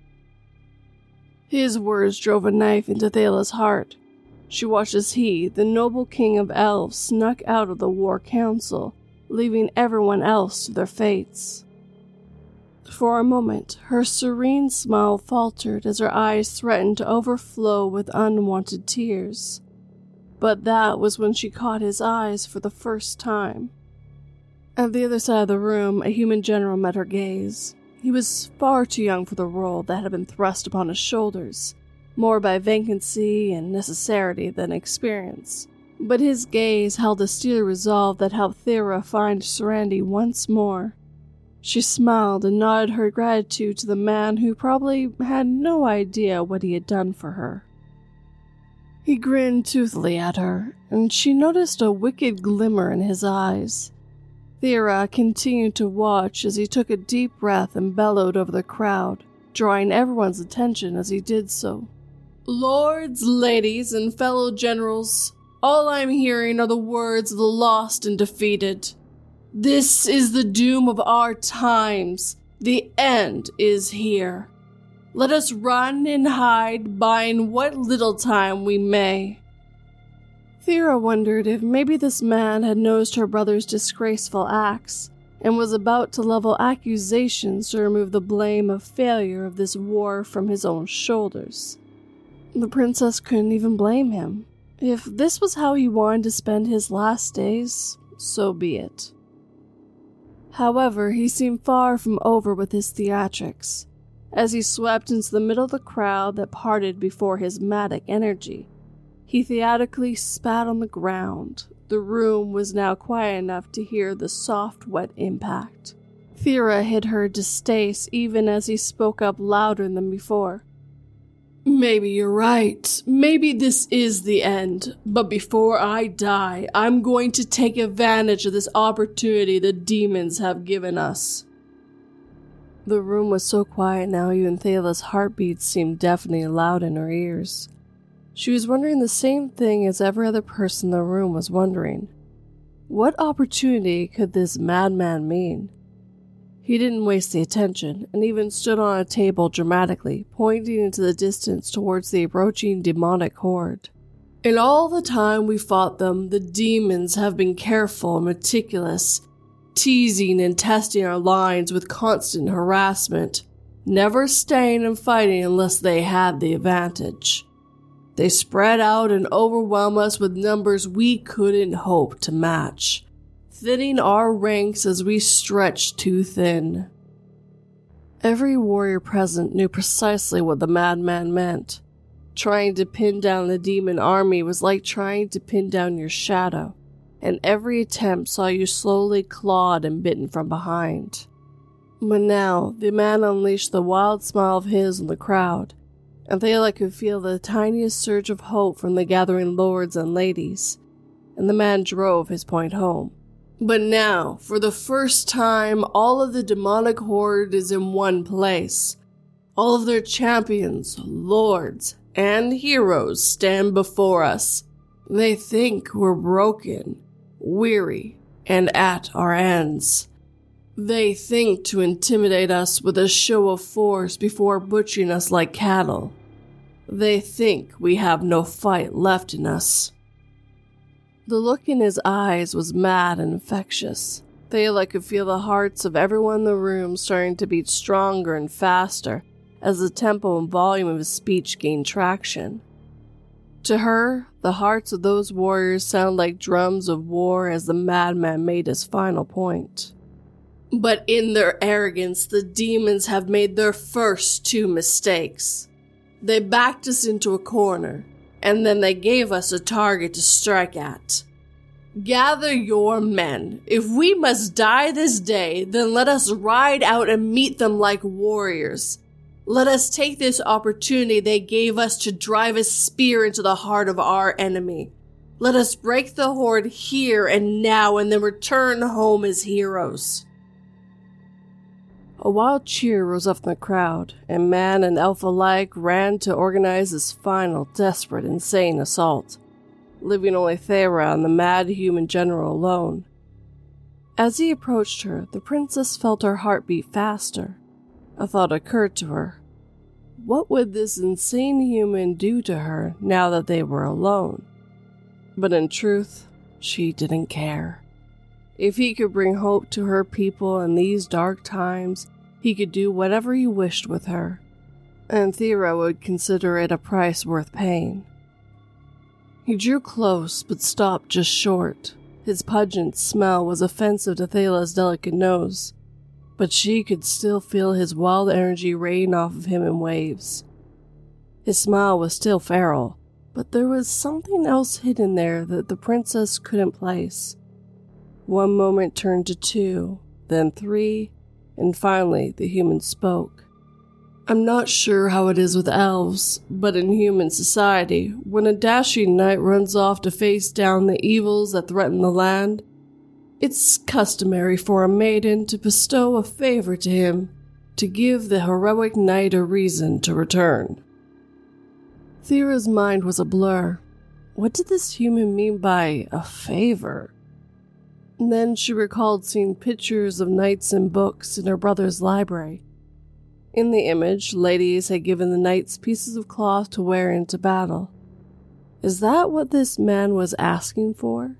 His 1.48 1.78
words 1.78 2.18
drove 2.18 2.44
a 2.44 2.50
knife 2.50 2.90
into 2.90 3.08
Thela's 3.08 3.52
heart. 3.52 3.96
She 4.48 4.66
watched 4.66 4.92
as 4.92 5.14
he, 5.14 5.48
the 5.48 5.64
noble 5.64 6.04
king 6.04 6.36
of 6.36 6.50
elves, 6.50 6.98
snuck 6.98 7.40
out 7.46 7.70
of 7.70 7.78
the 7.78 7.88
war 7.88 8.20
council, 8.20 8.94
leaving 9.30 9.70
everyone 9.74 10.22
else 10.22 10.66
to 10.66 10.72
their 10.72 10.86
fates. 10.86 11.64
For 12.92 13.18
a 13.18 13.24
moment, 13.24 13.78
her 13.84 14.04
serene 14.04 14.68
smile 14.68 15.16
faltered 15.16 15.86
as 15.86 16.00
her 16.00 16.12
eyes 16.12 16.52
threatened 16.52 16.98
to 16.98 17.08
overflow 17.08 17.86
with 17.86 18.10
unwanted 18.12 18.86
tears 18.86 19.62
but 20.38 20.64
that 20.64 20.98
was 20.98 21.18
when 21.18 21.32
she 21.32 21.50
caught 21.50 21.80
his 21.80 22.00
eyes 22.00 22.46
for 22.46 22.60
the 22.60 22.70
first 22.70 23.18
time. 23.18 23.70
At 24.76 24.92
the 24.92 25.04
other 25.04 25.18
side 25.18 25.42
of 25.42 25.48
the 25.48 25.58
room, 25.58 26.02
a 26.02 26.10
human 26.10 26.42
general 26.42 26.76
met 26.76 26.94
her 26.96 27.04
gaze. 27.04 27.74
He 28.02 28.10
was 28.10 28.50
far 28.58 28.84
too 28.84 29.02
young 29.02 29.24
for 29.24 29.34
the 29.34 29.46
role 29.46 29.82
that 29.84 30.02
had 30.02 30.12
been 30.12 30.26
thrust 30.26 30.66
upon 30.66 30.88
his 30.88 30.98
shoulders, 30.98 31.74
more 32.14 32.40
by 32.40 32.58
vacancy 32.58 33.52
and 33.52 33.72
necessity 33.72 34.50
than 34.50 34.72
experience. 34.72 35.66
But 35.98 36.20
his 36.20 36.44
gaze 36.44 36.96
held 36.96 37.20
a 37.22 37.26
steely 37.26 37.62
resolve 37.62 38.18
that 38.18 38.32
helped 38.32 38.64
Thera 38.64 39.02
find 39.02 39.42
serenity 39.42 40.02
once 40.02 40.48
more. 40.48 40.94
She 41.62 41.80
smiled 41.80 42.44
and 42.44 42.58
nodded 42.58 42.90
her 42.90 43.10
gratitude 43.10 43.78
to 43.78 43.86
the 43.86 43.96
man 43.96 44.36
who 44.36 44.54
probably 44.54 45.10
had 45.18 45.46
no 45.46 45.84
idea 45.84 46.44
what 46.44 46.62
he 46.62 46.74
had 46.74 46.86
done 46.86 47.12
for 47.12 47.32
her. 47.32 47.64
He 49.06 49.14
grinned 49.14 49.66
toothily 49.66 50.18
at 50.18 50.36
her, 50.36 50.74
and 50.90 51.12
she 51.12 51.32
noticed 51.32 51.80
a 51.80 51.92
wicked 51.92 52.42
glimmer 52.42 52.90
in 52.90 53.02
his 53.02 53.22
eyes. 53.22 53.92
Thera 54.60 55.08
continued 55.08 55.76
to 55.76 55.88
watch 55.88 56.44
as 56.44 56.56
he 56.56 56.66
took 56.66 56.90
a 56.90 56.96
deep 56.96 57.38
breath 57.38 57.76
and 57.76 57.94
bellowed 57.94 58.36
over 58.36 58.50
the 58.50 58.64
crowd, 58.64 59.22
drawing 59.54 59.92
everyone's 59.92 60.40
attention 60.40 60.96
as 60.96 61.08
he 61.08 61.20
did 61.20 61.52
so. 61.52 61.86
Lords, 62.46 63.22
ladies, 63.22 63.92
and 63.92 64.12
fellow 64.12 64.50
generals, 64.50 65.32
all 65.62 65.88
I'm 65.88 66.10
hearing 66.10 66.58
are 66.58 66.66
the 66.66 66.76
words 66.76 67.30
of 67.30 67.38
the 67.38 67.44
lost 67.44 68.06
and 68.06 68.18
defeated. 68.18 68.92
This 69.54 70.08
is 70.08 70.32
the 70.32 70.42
doom 70.42 70.88
of 70.88 70.98
our 70.98 71.32
times. 71.32 72.38
The 72.60 72.90
end 72.98 73.50
is 73.56 73.92
here. 73.92 74.48
Let 75.16 75.32
us 75.32 75.50
run 75.50 76.06
and 76.06 76.28
hide, 76.28 76.98
buying 76.98 77.50
what 77.50 77.74
little 77.74 78.16
time 78.16 78.66
we 78.66 78.76
may. 78.76 79.38
Thera 80.66 81.00
wondered 81.00 81.46
if 81.46 81.62
maybe 81.62 81.96
this 81.96 82.20
man 82.20 82.64
had 82.64 82.76
noticed 82.76 83.14
her 83.14 83.26
brother's 83.26 83.64
disgraceful 83.64 84.46
acts 84.46 85.10
and 85.40 85.56
was 85.56 85.72
about 85.72 86.12
to 86.12 86.22
level 86.22 86.54
accusations 86.60 87.70
to 87.70 87.80
remove 87.80 88.12
the 88.12 88.20
blame 88.20 88.68
of 88.68 88.82
failure 88.82 89.46
of 89.46 89.56
this 89.56 89.74
war 89.74 90.22
from 90.22 90.48
his 90.48 90.66
own 90.66 90.84
shoulders. 90.84 91.78
The 92.54 92.68
princess 92.68 93.18
couldn't 93.18 93.52
even 93.52 93.74
blame 93.74 94.10
him. 94.10 94.44
If 94.80 95.04
this 95.04 95.40
was 95.40 95.54
how 95.54 95.72
he 95.72 95.88
wanted 95.88 96.24
to 96.24 96.30
spend 96.30 96.66
his 96.66 96.90
last 96.90 97.32
days, 97.32 97.96
so 98.18 98.52
be 98.52 98.76
it. 98.76 99.12
However, 100.50 101.12
he 101.12 101.26
seemed 101.26 101.62
far 101.62 101.96
from 101.96 102.18
over 102.20 102.54
with 102.54 102.72
his 102.72 102.92
theatrics 102.92 103.86
as 104.36 104.52
he 104.52 104.60
swept 104.60 105.10
into 105.10 105.30
the 105.30 105.40
middle 105.40 105.64
of 105.64 105.70
the 105.70 105.78
crowd 105.78 106.36
that 106.36 106.50
parted 106.50 107.00
before 107.00 107.38
his 107.38 107.58
matic 107.58 108.02
energy. 108.06 108.68
He 109.24 109.42
theatrically 109.42 110.14
spat 110.14 110.68
on 110.68 110.78
the 110.78 110.86
ground. 110.86 111.64
The 111.88 111.98
room 111.98 112.52
was 112.52 112.74
now 112.74 112.94
quiet 112.94 113.38
enough 113.38 113.72
to 113.72 113.82
hear 113.82 114.14
the 114.14 114.28
soft, 114.28 114.86
wet 114.86 115.10
impact. 115.16 115.94
Thera 116.36 116.84
hid 116.84 117.06
her 117.06 117.28
distaste 117.28 118.10
even 118.12 118.46
as 118.48 118.66
he 118.66 118.76
spoke 118.76 119.22
up 119.22 119.36
louder 119.38 119.88
than 119.88 120.10
before. 120.10 120.62
Maybe 121.64 122.10
you're 122.10 122.30
right. 122.30 123.02
Maybe 123.06 123.52
this 123.52 123.88
is 123.90 124.22
the 124.22 124.44
end. 124.44 124.96
But 125.04 125.28
before 125.28 125.80
I 125.80 126.06
die, 126.06 126.68
I'm 126.74 127.02
going 127.02 127.32
to 127.32 127.44
take 127.44 127.76
advantage 127.76 128.46
of 128.46 128.52
this 128.52 128.68
opportunity 128.74 129.58
the 129.58 129.72
demons 129.72 130.38
have 130.38 130.64
given 130.64 130.96
us. 130.98 131.44
The 132.86 133.02
room 133.02 133.30
was 133.30 133.42
so 133.42 133.64
quiet 133.64 134.08
now, 134.08 134.30
even 134.30 134.56
Thela's 134.56 135.00
heartbeats 135.00 135.64
seemed 135.64 135.98
deafening 135.98 136.54
loud 136.54 136.84
in 136.84 136.94
her 136.94 137.10
ears. 137.10 137.68
She 138.32 138.52
was 138.52 138.68
wondering 138.68 139.00
the 139.00 139.08
same 139.08 139.48
thing 139.48 139.84
as 139.86 140.00
every 140.00 140.28
other 140.28 140.42
person 140.42 140.88
in 140.88 140.90
the 140.92 141.02
room 141.02 141.32
was 141.32 141.50
wondering. 141.50 142.08
What 142.86 143.16
opportunity 143.18 144.06
could 144.06 144.34
this 144.34 144.56
madman 144.56 145.26
mean? 145.26 145.68
He 146.62 146.78
didn't 146.78 147.04
waste 147.04 147.32
the 147.32 147.42
attention, 147.42 148.06
and 148.12 148.24
even 148.24 148.52
stood 148.52 148.78
on 148.78 149.00
a 149.00 149.04
table 149.04 149.48
dramatically, 149.48 150.26
pointing 150.32 150.84
into 150.84 151.00
the 151.00 151.14
distance 151.14 151.72
towards 151.72 152.12
the 152.12 152.22
approaching 152.22 152.82
demonic 152.82 153.36
horde. 153.38 153.88
In 154.44 154.58
all 154.58 154.88
the 154.88 155.02
time 155.02 155.48
we 155.48 155.58
fought 155.58 155.98
them, 155.98 156.28
the 156.28 156.38
demons 156.38 157.16
have 157.16 157.36
been 157.36 157.56
careful 157.56 158.18
and 158.18 158.26
meticulous 158.26 159.22
teasing 159.76 160.40
and 160.40 160.58
testing 160.58 161.04
our 161.04 161.18
lines 161.18 161.72
with 161.72 161.86
constant 161.86 162.48
harassment, 162.48 163.44
never 163.84 164.26
staying 164.26 164.84
and 164.84 164.98
fighting 164.98 165.44
unless 165.44 165.78
they 165.78 166.02
had 166.02 166.40
the 166.40 166.54
advantage. 166.54 167.46
They 168.16 168.30
spread 168.30 168.80
out 168.80 169.12
and 169.12 169.28
overwhelm 169.30 169.98
us 169.98 170.18
with 170.18 170.36
numbers 170.36 170.88
we 170.88 171.18
couldn't 171.18 171.74
hope 171.74 172.18
to 172.20 172.32
match. 172.32 173.04
thinning 173.50 173.98
our 173.98 174.34
ranks 174.34 174.84
as 174.84 175.02
we 175.02 175.18
stretched 175.18 175.98
too 175.98 176.22
thin. 176.22 176.90
Every 178.22 178.56
warrior 178.56 179.00
present 179.00 179.54
knew 179.54 179.68
precisely 179.68 180.42
what 180.42 180.58
the 180.58 180.66
madman 180.66 181.32
meant. 181.32 181.80
Trying 182.34 182.74
to 182.74 182.84
pin 182.84 183.18
down 183.18 183.48
the 183.48 183.58
demon 183.58 183.98
army 183.98 184.42
was 184.42 184.62
like 184.62 184.84
trying 184.84 185.30
to 185.30 185.40
pin 185.40 185.70
down 185.70 185.96
your 185.96 186.10
shadow, 186.10 186.74
and 187.20 187.40
every 187.42 187.80
attempt 187.80 188.28
saw 188.28 188.46
you 188.46 188.66
slowly 188.66 189.22
clawed 189.22 189.84
and 189.84 190.02
bitten 190.02 190.28
from 190.28 190.48
behind. 190.48 191.26
But 192.00 192.20
now, 192.20 192.74
the 192.78 192.90
man 192.90 193.24
unleashed 193.24 193.72
the 193.72 193.82
wild 193.82 194.22
smile 194.22 194.58
of 194.58 194.66
his 194.66 195.00
on 195.00 195.06
the 195.06 195.16
crowd, 195.16 195.74
and 196.28 196.40
Thala 196.40 196.74
could 196.74 196.94
feel 196.94 197.20
the 197.20 197.38
tiniest 197.38 198.00
surge 198.00 198.30
of 198.30 198.40
hope 198.40 198.78
from 198.78 198.94
the 198.94 199.04
gathering 199.04 199.56
lords 199.56 199.96
and 199.96 200.12
ladies, 200.12 200.78
and 201.36 201.48
the 201.48 201.54
man 201.54 201.84
drove 201.84 202.28
his 202.28 202.44
point 202.44 202.72
home. 202.72 203.12
But 203.60 203.80
now, 203.80 204.38
for 204.42 204.60
the 204.60 204.72
first 204.72 205.28
time, 205.28 205.84
all 205.94 206.20
of 206.20 206.34
the 206.34 206.42
demonic 206.42 206.98
horde 206.98 207.54
is 207.54 207.72
in 207.72 207.94
one 207.94 208.22
place. 208.22 208.98
All 209.56 209.74
of 209.74 209.86
their 209.86 210.02
champions, 210.02 210.98
lords, 210.98 211.96
and 212.14 212.52
heroes 212.52 213.24
stand 213.24 213.72
before 213.72 214.22
us. 214.22 214.64
They 215.08 215.34
think 215.34 215.94
we're 215.94 216.14
broken, 216.14 217.02
weary, 217.38 218.16
and 218.46 218.74
at 218.76 219.10
our 219.14 219.32
ends. 219.34 220.08
They 220.76 221.14
think 221.14 221.64
to 221.64 221.80
intimidate 221.80 222.50
us 222.50 222.82
with 222.82 222.98
a 222.98 223.08
show 223.08 223.48
of 223.48 223.62
force 223.62 224.16
before 224.16 224.60
butchering 224.60 225.10
us 225.10 225.30
like 225.30 225.52
cattle. 225.52 226.12
They 226.88 227.18
think 227.18 227.72
we 227.78 227.96
have 227.96 228.22
no 228.22 228.44
fight 228.44 228.94
left 228.94 229.32
in 229.34 229.46
us. 229.46 229.92
The 231.26 231.38
look 231.38 231.68
in 231.68 231.80
his 231.80 232.00
eyes 232.04 232.54
was 232.54 232.74
mad 232.74 233.18
and 233.18 233.32
infectious. 233.32 234.22
Thala 234.50 234.88
could 234.88 235.04
feel 235.04 235.26
the 235.26 235.40
hearts 235.40 235.84
of 235.84 235.96
everyone 235.96 236.40
in 236.40 236.44
the 236.44 236.54
room 236.54 236.96
starting 236.96 237.36
to 237.36 237.46
beat 237.46 237.68
stronger 237.68 238.36
and 238.36 238.52
faster 238.52 239.24
as 239.60 239.80
the 239.80 239.90
tempo 239.90 240.38
and 240.38 240.48
volume 240.48 240.86
of 240.86 240.98
his 240.98 241.08
speech 241.08 241.58
gained 241.58 241.86
traction. 241.86 242.60
To 243.66 243.78
her, 243.78 244.28
the 244.42 244.52
hearts 244.52 244.92
of 244.92 245.02
those 245.02 245.32
warriors 245.32 245.84
sound 245.84 246.16
like 246.16 246.38
drums 246.38 246.88
of 246.88 247.08
war 247.08 247.48
as 247.48 247.66
the 247.66 247.74
madman 247.74 248.44
made 248.44 248.68
his 248.68 248.84
final 248.84 249.24
point. 249.24 249.92
But 250.72 251.02
in 251.08 251.32
their 251.32 251.58
arrogance, 251.62 252.26
the 252.26 252.44
demons 252.44 253.06
have 253.06 253.28
made 253.28 253.56
their 253.56 253.72
first 253.72 254.46
two 254.46 254.68
mistakes. 254.68 255.66
They 256.22 256.38
backed 256.38 256.86
us 256.86 257.04
into 257.04 257.34
a 257.34 257.40
corner, 257.40 258.06
and 258.40 258.64
then 258.64 258.82
they 258.82 258.94
gave 258.94 259.32
us 259.32 259.50
a 259.50 259.58
target 259.58 260.14
to 260.14 260.22
strike 260.22 260.76
at. 260.76 261.24
Gather 262.04 262.54
your 262.54 263.00
men. 263.00 263.62
If 263.66 263.84
we 263.88 264.14
must 264.14 264.54
die 264.54 264.92
this 264.92 265.18
day, 265.18 265.64
then 265.64 265.92
let 265.92 266.06
us 266.06 266.30
ride 266.30 266.84
out 266.84 267.08
and 267.08 267.32
meet 267.32 267.58
them 267.58 267.80
like 267.80 268.04
warriors. 268.04 269.00
Let 269.48 269.68
us 269.68 269.88
take 269.88 270.18
this 270.18 270.40
opportunity 270.44 271.20
they 271.20 271.38
gave 271.38 271.78
us 271.78 271.96
to 271.98 272.10
drive 272.10 272.56
a 272.56 272.64
spear 272.64 273.24
into 273.24 273.42
the 273.42 273.54
heart 273.54 273.88
of 273.88 274.00
our 274.00 274.34
enemy. 274.38 274.90
Let 275.38 275.54
us 275.54 275.76
break 275.76 276.16
the 276.16 276.32
horde 276.34 276.66
here 276.66 277.28
and 277.28 277.62
now 277.62 277.96
and 277.96 278.10
then 278.10 278.22
return 278.22 278.82
home 278.82 279.24
as 279.24 279.44
heroes. 279.44 280.26
A 282.18 282.28
wild 282.28 282.66
cheer 282.66 283.04
rose 283.04 283.28
up 283.28 283.44
in 283.44 283.50
the 283.50 283.54
crowd, 283.54 284.14
and 284.28 284.50
man 284.50 284.82
and 284.82 284.98
elf 284.98 285.22
alike 285.22 285.70
ran 285.76 286.18
to 286.20 286.34
organize 286.34 286.90
this 286.90 287.12
final, 287.12 287.68
desperate, 287.72 288.24
insane 288.24 288.80
assault, 288.80 289.38
leaving 290.00 290.34
only 290.34 290.56
Thera 290.56 291.14
and 291.14 291.24
the 291.24 291.28
mad 291.28 291.68
human 291.68 292.08
general 292.08 292.52
alone. 292.52 293.04
As 294.18 294.38
he 294.38 294.50
approached 294.50 295.02
her, 295.02 295.28
the 295.32 295.40
princess 295.40 295.96
felt 295.96 296.22
her 296.22 296.36
heart 296.36 296.66
beat 296.66 296.92
faster. 296.92 297.58
A 298.18 298.26
thought 298.26 298.52
occurred 298.52 298.96
to 298.96 299.08
her. 299.08 299.40
What 300.24 300.50
would 300.50 300.72
this 300.72 300.98
insane 300.98 301.60
human 301.60 302.14
do 302.14 302.42
to 302.42 302.58
her 302.60 302.94
now 303.00 303.30
that 303.30 303.46
they 303.46 303.62
were 303.62 303.84
alone? 303.84 304.44
But 305.36 305.52
in 305.52 305.68
truth, 305.68 306.26
she 306.58 306.92
didn't 306.92 307.26
care. 307.26 307.82
If 308.58 308.76
he 308.76 308.94
could 308.94 309.12
bring 309.12 309.34
hope 309.34 309.68
to 309.70 309.84
her 309.84 310.02
people 310.02 310.60
in 310.60 310.74
these 310.74 311.06
dark 311.06 311.44
times, 311.44 312.08
he 312.40 312.54
could 312.54 312.72
do 312.72 312.90
whatever 312.90 313.34
he 313.34 313.46
wished 313.46 313.86
with 313.86 314.06
her, 314.06 314.40
and 315.10 315.34
Thera 315.34 315.76
would 315.76 316.00
consider 316.00 316.56
it 316.58 316.72
a 316.72 316.78
price 316.78 317.26
worth 317.26 317.52
paying. 317.52 318.06
He 319.44 319.56
drew 319.56 319.78
close, 319.78 320.42
but 320.42 320.62
stopped 320.62 321.10
just 321.10 321.30
short. 321.30 321.94
His 322.24 322.42
pungent 322.42 322.96
smell 322.96 323.44
was 323.44 323.62
offensive 323.62 324.16
to 324.16 324.26
Thala's 324.26 324.74
delicate 324.74 325.14
nose, 325.14 325.74
but 326.36 326.52
she 326.52 326.82
could 326.82 327.04
still 327.04 327.40
feel 327.40 327.72
his 327.72 327.94
wild 327.94 328.30
energy 328.30 328.74
rain 328.74 329.14
off 329.14 329.34
of 329.34 329.46
him 329.46 329.62
in 329.62 329.80
waves. 329.80 330.44
His 331.44 331.58
smile 331.58 331.98
was 331.98 332.14
still 332.14 332.40
feral, 332.40 332.98
but 333.32 333.52
there 333.52 333.68
was 333.68 333.88
something 333.88 334.46
else 334.46 334.78
hidden 334.78 335.14
there 335.14 335.44
that 335.44 335.68
the 335.68 335.76
princess 335.76 336.38
couldn't 336.38 336.72
place. 336.72 337.36
One 338.26 338.56
moment 338.56 338.96
turned 338.96 339.26
to 339.28 339.34
two, 339.34 340.00
then 340.28 340.50
three, 340.50 341.12
and 341.56 341.76
finally 341.76 342.34
the 342.36 342.48
human 342.48 342.80
spoke. 342.80 343.44
I'm 344.28 344.44
not 344.44 344.68
sure 344.68 345.10
how 345.10 345.28
it 345.28 345.38
is 345.38 345.54
with 345.56 345.68
elves, 345.68 346.40
but 346.50 346.74
in 346.74 346.90
human 346.90 347.30
society, 347.30 348.08
when 348.24 348.48
a 348.48 348.52
dashing 348.52 349.16
knight 349.16 349.40
runs 349.40 349.76
off 349.76 350.00
to 350.00 350.10
face 350.10 350.50
down 350.50 350.86
the 350.86 351.00
evils 351.06 351.52
that 351.52 351.68
threaten 351.68 352.02
the 352.02 352.10
land, 352.10 352.64
it's 353.40 353.78
customary 353.78 354.56
for 354.56 354.82
a 354.82 354.88
maiden 354.88 355.46
to 355.46 355.58
bestow 355.58 356.16
a 356.16 356.22
favor 356.22 356.76
to 356.76 356.90
him 356.90 357.30
to 357.76 357.86
give 357.86 358.28
the 358.28 358.40
heroic 358.40 358.96
knight 358.96 359.34
a 359.34 359.42
reason 359.44 360.00
to 360.00 360.14
return. 360.14 360.82
Thera's 362.24 362.66
mind 362.66 363.04
was 363.04 363.18
a 363.18 363.24
blur. 363.24 363.78
What 364.34 364.54
did 364.54 364.68
this 364.68 364.94
human 364.94 365.36
mean 365.36 365.58
by 365.58 366.08
a 366.10 366.22
favor? 366.22 367.12
And 368.18 368.32
then 368.32 368.56
she 368.56 368.72
recalled 368.72 369.26
seeing 369.26 369.54
pictures 369.54 370.20
of 370.20 370.28
knights 370.28 370.72
in 370.72 370.88
books 370.88 371.36
in 371.36 371.46
her 371.46 371.58
brother's 371.58 372.00
library. 372.00 372.62
In 373.52 373.70
the 373.70 373.86
image, 373.88 374.32
ladies 374.32 374.88
had 374.88 375.04
given 375.04 375.30
the 375.30 375.38
knights 375.38 375.76
pieces 375.76 376.16
of 376.16 376.28
cloth 376.28 376.70
to 376.70 376.82
wear 376.82 377.12
into 377.12 377.36
battle. 377.36 377.90
Is 378.82 379.00
that 379.00 379.30
what 379.30 379.50
this 379.50 379.78
man 379.78 380.14
was 380.14 380.34
asking 380.38 380.94
for? 380.94 381.36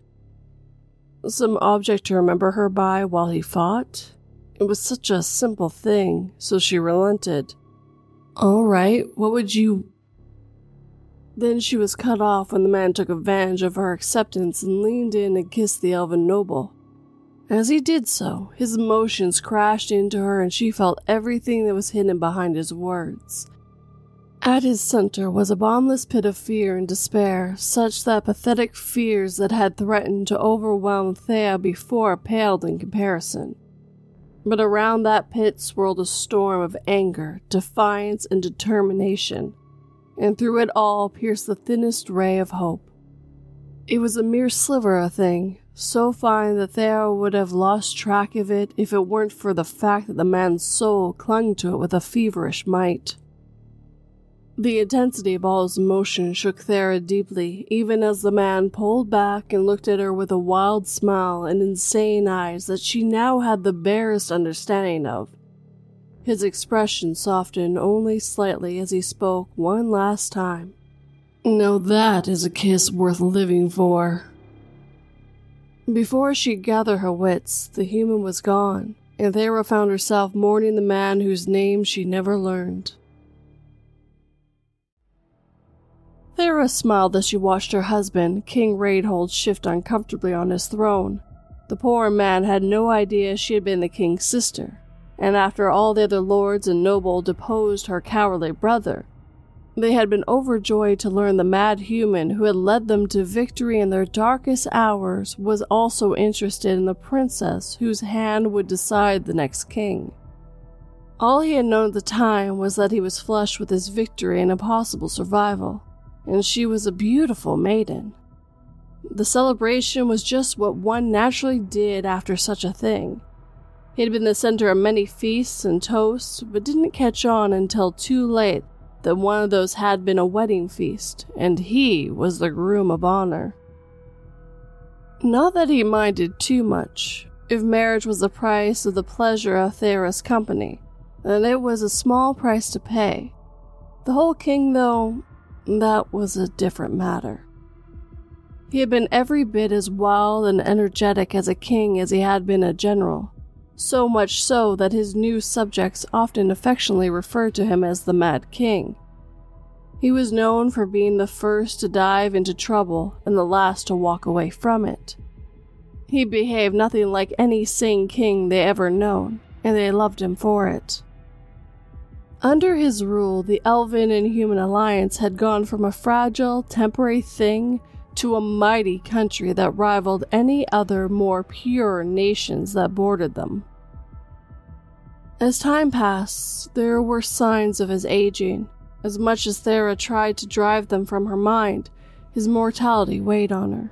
Some 1.28 1.58
object 1.60 2.04
to 2.06 2.16
remember 2.16 2.52
her 2.52 2.68
by 2.68 3.04
while 3.04 3.30
he 3.30 3.42
fought? 3.42 4.12
It 4.54 4.64
was 4.64 4.80
such 4.80 5.10
a 5.10 5.22
simple 5.22 5.68
thing, 5.68 6.32
so 6.38 6.58
she 6.58 6.78
relented. 6.78 7.54
All 8.36 8.64
right, 8.64 9.06
what 9.16 9.32
would 9.32 9.54
you 9.54 9.92
then 11.36 11.60
she 11.60 11.76
was 11.76 11.94
cut 11.94 12.20
off 12.20 12.52
when 12.52 12.62
the 12.62 12.68
man 12.68 12.94
took 12.94 13.10
advantage 13.10 13.62
of 13.62 13.74
her 13.74 13.92
acceptance 13.92 14.62
and 14.62 14.80
leaned 14.80 15.14
in 15.14 15.36
and 15.36 15.50
kissed 15.50 15.82
the 15.82 15.92
elven 15.92 16.26
noble. 16.26 16.72
As 17.50 17.68
he 17.68 17.78
did 17.78 18.08
so, 18.08 18.52
his 18.56 18.74
emotions 18.74 19.40
crashed 19.40 19.92
into 19.92 20.18
her 20.18 20.40
and 20.40 20.52
she 20.52 20.70
felt 20.70 21.02
everything 21.06 21.66
that 21.66 21.74
was 21.74 21.90
hidden 21.90 22.18
behind 22.18 22.56
his 22.56 22.72
words. 22.72 23.50
At 24.46 24.62
his 24.62 24.80
center 24.80 25.28
was 25.28 25.50
a 25.50 25.56
bottomless 25.56 26.04
pit 26.04 26.24
of 26.24 26.36
fear 26.36 26.76
and 26.76 26.86
despair, 26.86 27.56
such 27.58 28.04
that 28.04 28.26
pathetic 28.26 28.76
fears 28.76 29.38
that 29.38 29.50
had 29.50 29.76
threatened 29.76 30.28
to 30.28 30.38
overwhelm 30.38 31.16
Thea 31.16 31.58
before 31.58 32.16
paled 32.16 32.64
in 32.64 32.78
comparison. 32.78 33.56
But 34.44 34.60
around 34.60 35.02
that 35.02 35.30
pit 35.30 35.60
swirled 35.60 35.98
a 35.98 36.06
storm 36.06 36.60
of 36.62 36.76
anger, 36.86 37.40
defiance, 37.48 38.24
and 38.30 38.40
determination 38.40 39.54
and 40.16 40.38
through 40.38 40.60
it 40.60 40.70
all 40.74 41.08
pierced 41.08 41.46
the 41.46 41.54
thinnest 41.54 42.08
ray 42.08 42.38
of 42.38 42.50
hope. 42.50 42.88
It 43.86 43.98
was 43.98 44.16
a 44.16 44.22
mere 44.22 44.48
sliver 44.48 44.96
of 44.98 45.12
thing, 45.12 45.58
so 45.74 46.12
fine 46.12 46.56
that 46.56 46.72
Thea 46.72 47.12
would 47.12 47.34
have 47.34 47.52
lost 47.52 47.96
track 47.96 48.34
of 48.34 48.50
it 48.50 48.72
if 48.76 48.92
it 48.92 49.06
weren't 49.06 49.32
for 49.32 49.52
the 49.52 49.64
fact 49.64 50.06
that 50.06 50.16
the 50.16 50.24
man's 50.24 50.64
soul 50.64 51.12
clung 51.12 51.54
to 51.56 51.74
it 51.74 51.78
with 51.78 51.92
a 51.92 52.00
feverish 52.00 52.64
might. 52.64 53.16
The 54.58 54.78
intensity 54.78 55.34
of 55.34 55.44
all 55.44 55.64
his 55.64 55.76
emotion 55.76 56.32
shook 56.32 56.62
Thera 56.62 56.98
deeply, 57.04 57.66
even 57.68 58.02
as 58.02 58.22
the 58.22 58.30
man 58.30 58.70
pulled 58.70 59.10
back 59.10 59.52
and 59.52 59.66
looked 59.66 59.86
at 59.86 59.98
her 59.98 60.12
with 60.12 60.32
a 60.32 60.38
wild 60.38 60.88
smile 60.88 61.44
and 61.44 61.60
insane 61.60 62.26
eyes 62.26 62.66
that 62.66 62.80
she 62.80 63.02
now 63.02 63.40
had 63.40 63.64
the 63.64 63.74
barest 63.74 64.32
understanding 64.32 65.04
of. 65.04 65.28
His 66.24 66.42
expression 66.42 67.14
softened 67.14 67.78
only 67.78 68.18
slightly 68.18 68.78
as 68.78 68.90
he 68.90 69.02
spoke 69.02 69.50
one 69.56 69.90
last 69.90 70.32
time. 70.32 70.72
Now 71.44 71.76
that 71.76 72.26
is 72.26 72.44
a 72.44 72.50
kiss 72.50 72.90
worth 72.90 73.20
living 73.20 73.68
for. 73.68 74.24
Before 75.92 76.34
she 76.34 76.56
could 76.56 76.64
gather 76.64 76.96
her 76.98 77.12
wits, 77.12 77.68
the 77.68 77.84
human 77.84 78.22
was 78.22 78.40
gone, 78.40 78.96
and 79.18 79.34
Thera 79.34 79.66
found 79.66 79.90
herself 79.90 80.34
mourning 80.34 80.76
the 80.76 80.80
man 80.80 81.20
whose 81.20 81.46
name 81.46 81.84
she 81.84 82.04
never 82.04 82.38
learned. 82.38 82.94
Thera 86.36 86.68
smiled 86.68 87.16
as 87.16 87.26
she 87.26 87.36
watched 87.38 87.72
her 87.72 87.82
husband, 87.82 88.44
King 88.44 88.76
Reinhold, 88.76 89.30
shift 89.30 89.64
uncomfortably 89.64 90.34
on 90.34 90.50
his 90.50 90.66
throne. 90.66 91.22
The 91.68 91.76
poor 91.76 92.10
man 92.10 92.44
had 92.44 92.62
no 92.62 92.90
idea 92.90 93.36
she 93.36 93.54
had 93.54 93.64
been 93.64 93.80
the 93.80 93.88
king's 93.88 94.24
sister, 94.24 94.78
and 95.18 95.34
after 95.34 95.70
all 95.70 95.94
the 95.94 96.04
other 96.04 96.20
lords 96.20 96.68
and 96.68 96.82
noble 96.82 97.22
deposed 97.22 97.86
her 97.86 98.02
cowardly 98.02 98.50
brother, 98.50 99.06
they 99.78 99.92
had 99.92 100.08
been 100.08 100.24
overjoyed 100.28 100.98
to 101.00 101.10
learn 101.10 101.36
the 101.36 101.44
mad 101.44 101.80
human 101.80 102.30
who 102.30 102.44
had 102.44 102.56
led 102.56 102.88
them 102.88 103.06
to 103.08 103.24
victory 103.24 103.80
in 103.80 103.90
their 103.90 104.06
darkest 104.06 104.66
hours 104.72 105.38
was 105.38 105.62
also 105.62 106.14
interested 106.14 106.70
in 106.72 106.84
the 106.84 106.94
princess 106.94 107.76
whose 107.76 108.00
hand 108.00 108.52
would 108.52 108.66
decide 108.66 109.24
the 109.24 109.34
next 109.34 109.64
king. 109.64 110.12
All 111.18 111.40
he 111.40 111.54
had 111.54 111.64
known 111.64 111.88
at 111.88 111.94
the 111.94 112.02
time 112.02 112.58
was 112.58 112.76
that 112.76 112.90
he 112.90 113.00
was 113.00 113.20
flushed 113.20 113.58
with 113.58 113.70
his 113.70 113.88
victory 113.88 114.40
and 114.40 114.52
a 114.52 114.56
possible 114.56 115.08
survival, 115.08 115.82
and 116.26 116.44
she 116.44 116.66
was 116.66 116.86
a 116.86 116.92
beautiful 116.92 117.56
maiden. 117.56 118.14
The 119.08 119.24
celebration 119.24 120.08
was 120.08 120.22
just 120.22 120.58
what 120.58 120.74
one 120.76 121.10
naturally 121.10 121.60
did 121.60 122.04
after 122.04 122.36
such 122.36 122.64
a 122.64 122.72
thing. 122.72 123.20
He 123.94 124.02
had 124.02 124.12
been 124.12 124.24
the 124.24 124.34
center 124.34 124.68
of 124.68 124.76
many 124.76 125.06
feasts 125.06 125.64
and 125.64 125.82
toasts, 125.82 126.42
but 126.42 126.64
didn't 126.64 126.90
catch 126.90 127.24
on 127.24 127.52
until 127.52 127.92
too 127.92 128.30
late 128.30 128.64
that 129.02 129.14
one 129.14 129.44
of 129.44 129.50
those 129.50 129.74
had 129.74 130.04
been 130.04 130.18
a 130.18 130.26
wedding 130.26 130.68
feast, 130.68 131.26
and 131.36 131.58
he 131.60 132.10
was 132.10 132.38
the 132.38 132.50
groom 132.50 132.90
of 132.90 133.04
honor. 133.04 133.54
Not 135.22 135.54
that 135.54 135.68
he 135.68 135.84
minded 135.84 136.38
too 136.38 136.62
much. 136.62 137.28
If 137.48 137.62
marriage 137.62 138.04
was 138.04 138.18
the 138.18 138.28
price 138.28 138.84
of 138.84 138.94
the 138.94 139.04
pleasure 139.04 139.56
of 139.56 139.76
Thera's 139.76 140.20
company, 140.20 140.80
then 141.22 141.44
it 141.44 141.60
was 141.60 141.82
a 141.82 141.88
small 141.88 142.34
price 142.34 142.68
to 142.70 142.80
pay. 142.80 143.32
The 144.04 144.12
whole 144.12 144.34
king, 144.34 144.72
though, 144.72 145.22
that 145.66 146.12
was 146.12 146.36
a 146.36 146.48
different 146.48 146.94
matter. 146.94 147.44
He 148.70 148.80
had 148.80 148.90
been 148.90 149.08
every 149.12 149.44
bit 149.44 149.72
as 149.72 149.90
wild 149.90 150.46
and 150.46 150.60
energetic 150.60 151.34
as 151.34 151.48
a 151.48 151.54
king 151.54 152.00
as 152.00 152.10
he 152.10 152.20
had 152.20 152.46
been 152.46 152.62
a 152.62 152.72
general, 152.72 153.32
so 153.76 154.08
much 154.08 154.42
so 154.42 154.74
that 154.76 154.92
his 154.92 155.14
new 155.14 155.40
subjects 155.40 156.06
often 156.12 156.50
affectionately 156.50 157.10
referred 157.10 157.54
to 157.54 157.66
him 157.66 157.84
as 157.84 158.02
the 158.04 158.12
Mad 158.12 158.50
King. 158.50 158.96
He 160.00 160.12
was 160.12 160.32
known 160.32 160.70
for 160.70 160.84
being 160.84 161.16
the 161.16 161.26
first 161.26 161.80
to 161.80 161.88
dive 161.88 162.34
into 162.34 162.54
trouble 162.54 163.16
and 163.24 163.36
the 163.36 163.44
last 163.44 163.86
to 163.86 163.94
walk 163.94 164.26
away 164.26 164.50
from 164.50 164.84
it. 164.84 165.16
He 166.08 166.24
behaved 166.24 166.74
nothing 166.74 167.10
like 167.10 167.32
any 167.38 167.64
sane 167.64 168.06
king 168.08 168.48
they 168.48 168.62
ever 168.62 168.90
known, 168.90 169.40
and 169.64 169.74
they 169.76 169.90
loved 169.90 170.20
him 170.20 170.36
for 170.36 170.68
it. 170.68 171.02
Under 172.46 172.76
his 172.76 173.02
rule, 173.02 173.42
the 173.42 173.60
elven 173.64 174.12
and 174.12 174.24
human 174.24 174.56
alliance 174.56 175.16
had 175.16 175.36
gone 175.36 175.64
from 175.64 175.84
a 175.84 175.90
fragile, 175.90 176.62
temporary 176.62 177.20
thing 177.20 177.80
to 178.14 178.36
a 178.36 178.40
mighty 178.40 179.00
country 179.00 179.52
that 179.52 179.72
rivaled 179.72 180.22
any 180.30 180.64
other 180.70 181.08
more 181.08 181.42
pure 181.42 182.04
nations 182.04 182.72
that 182.74 182.94
bordered 182.94 183.34
them. 183.34 183.64
As 185.40 185.58
time 185.58 185.90
passed, 185.90 186.72
there 186.76 187.02
were 187.02 187.20
signs 187.20 187.80
of 187.80 187.88
his 187.88 188.06
aging. 188.06 188.68
As 189.02 189.18
much 189.18 189.48
as 189.48 189.58
Thera 189.58 189.98
tried 189.98 190.36
to 190.36 190.46
drive 190.46 190.86
them 190.86 191.04
from 191.04 191.26
her 191.26 191.36
mind, 191.36 191.90
his 192.30 192.46
mortality 192.46 193.20
weighed 193.20 193.50
on 193.50 193.72
her. 193.72 193.90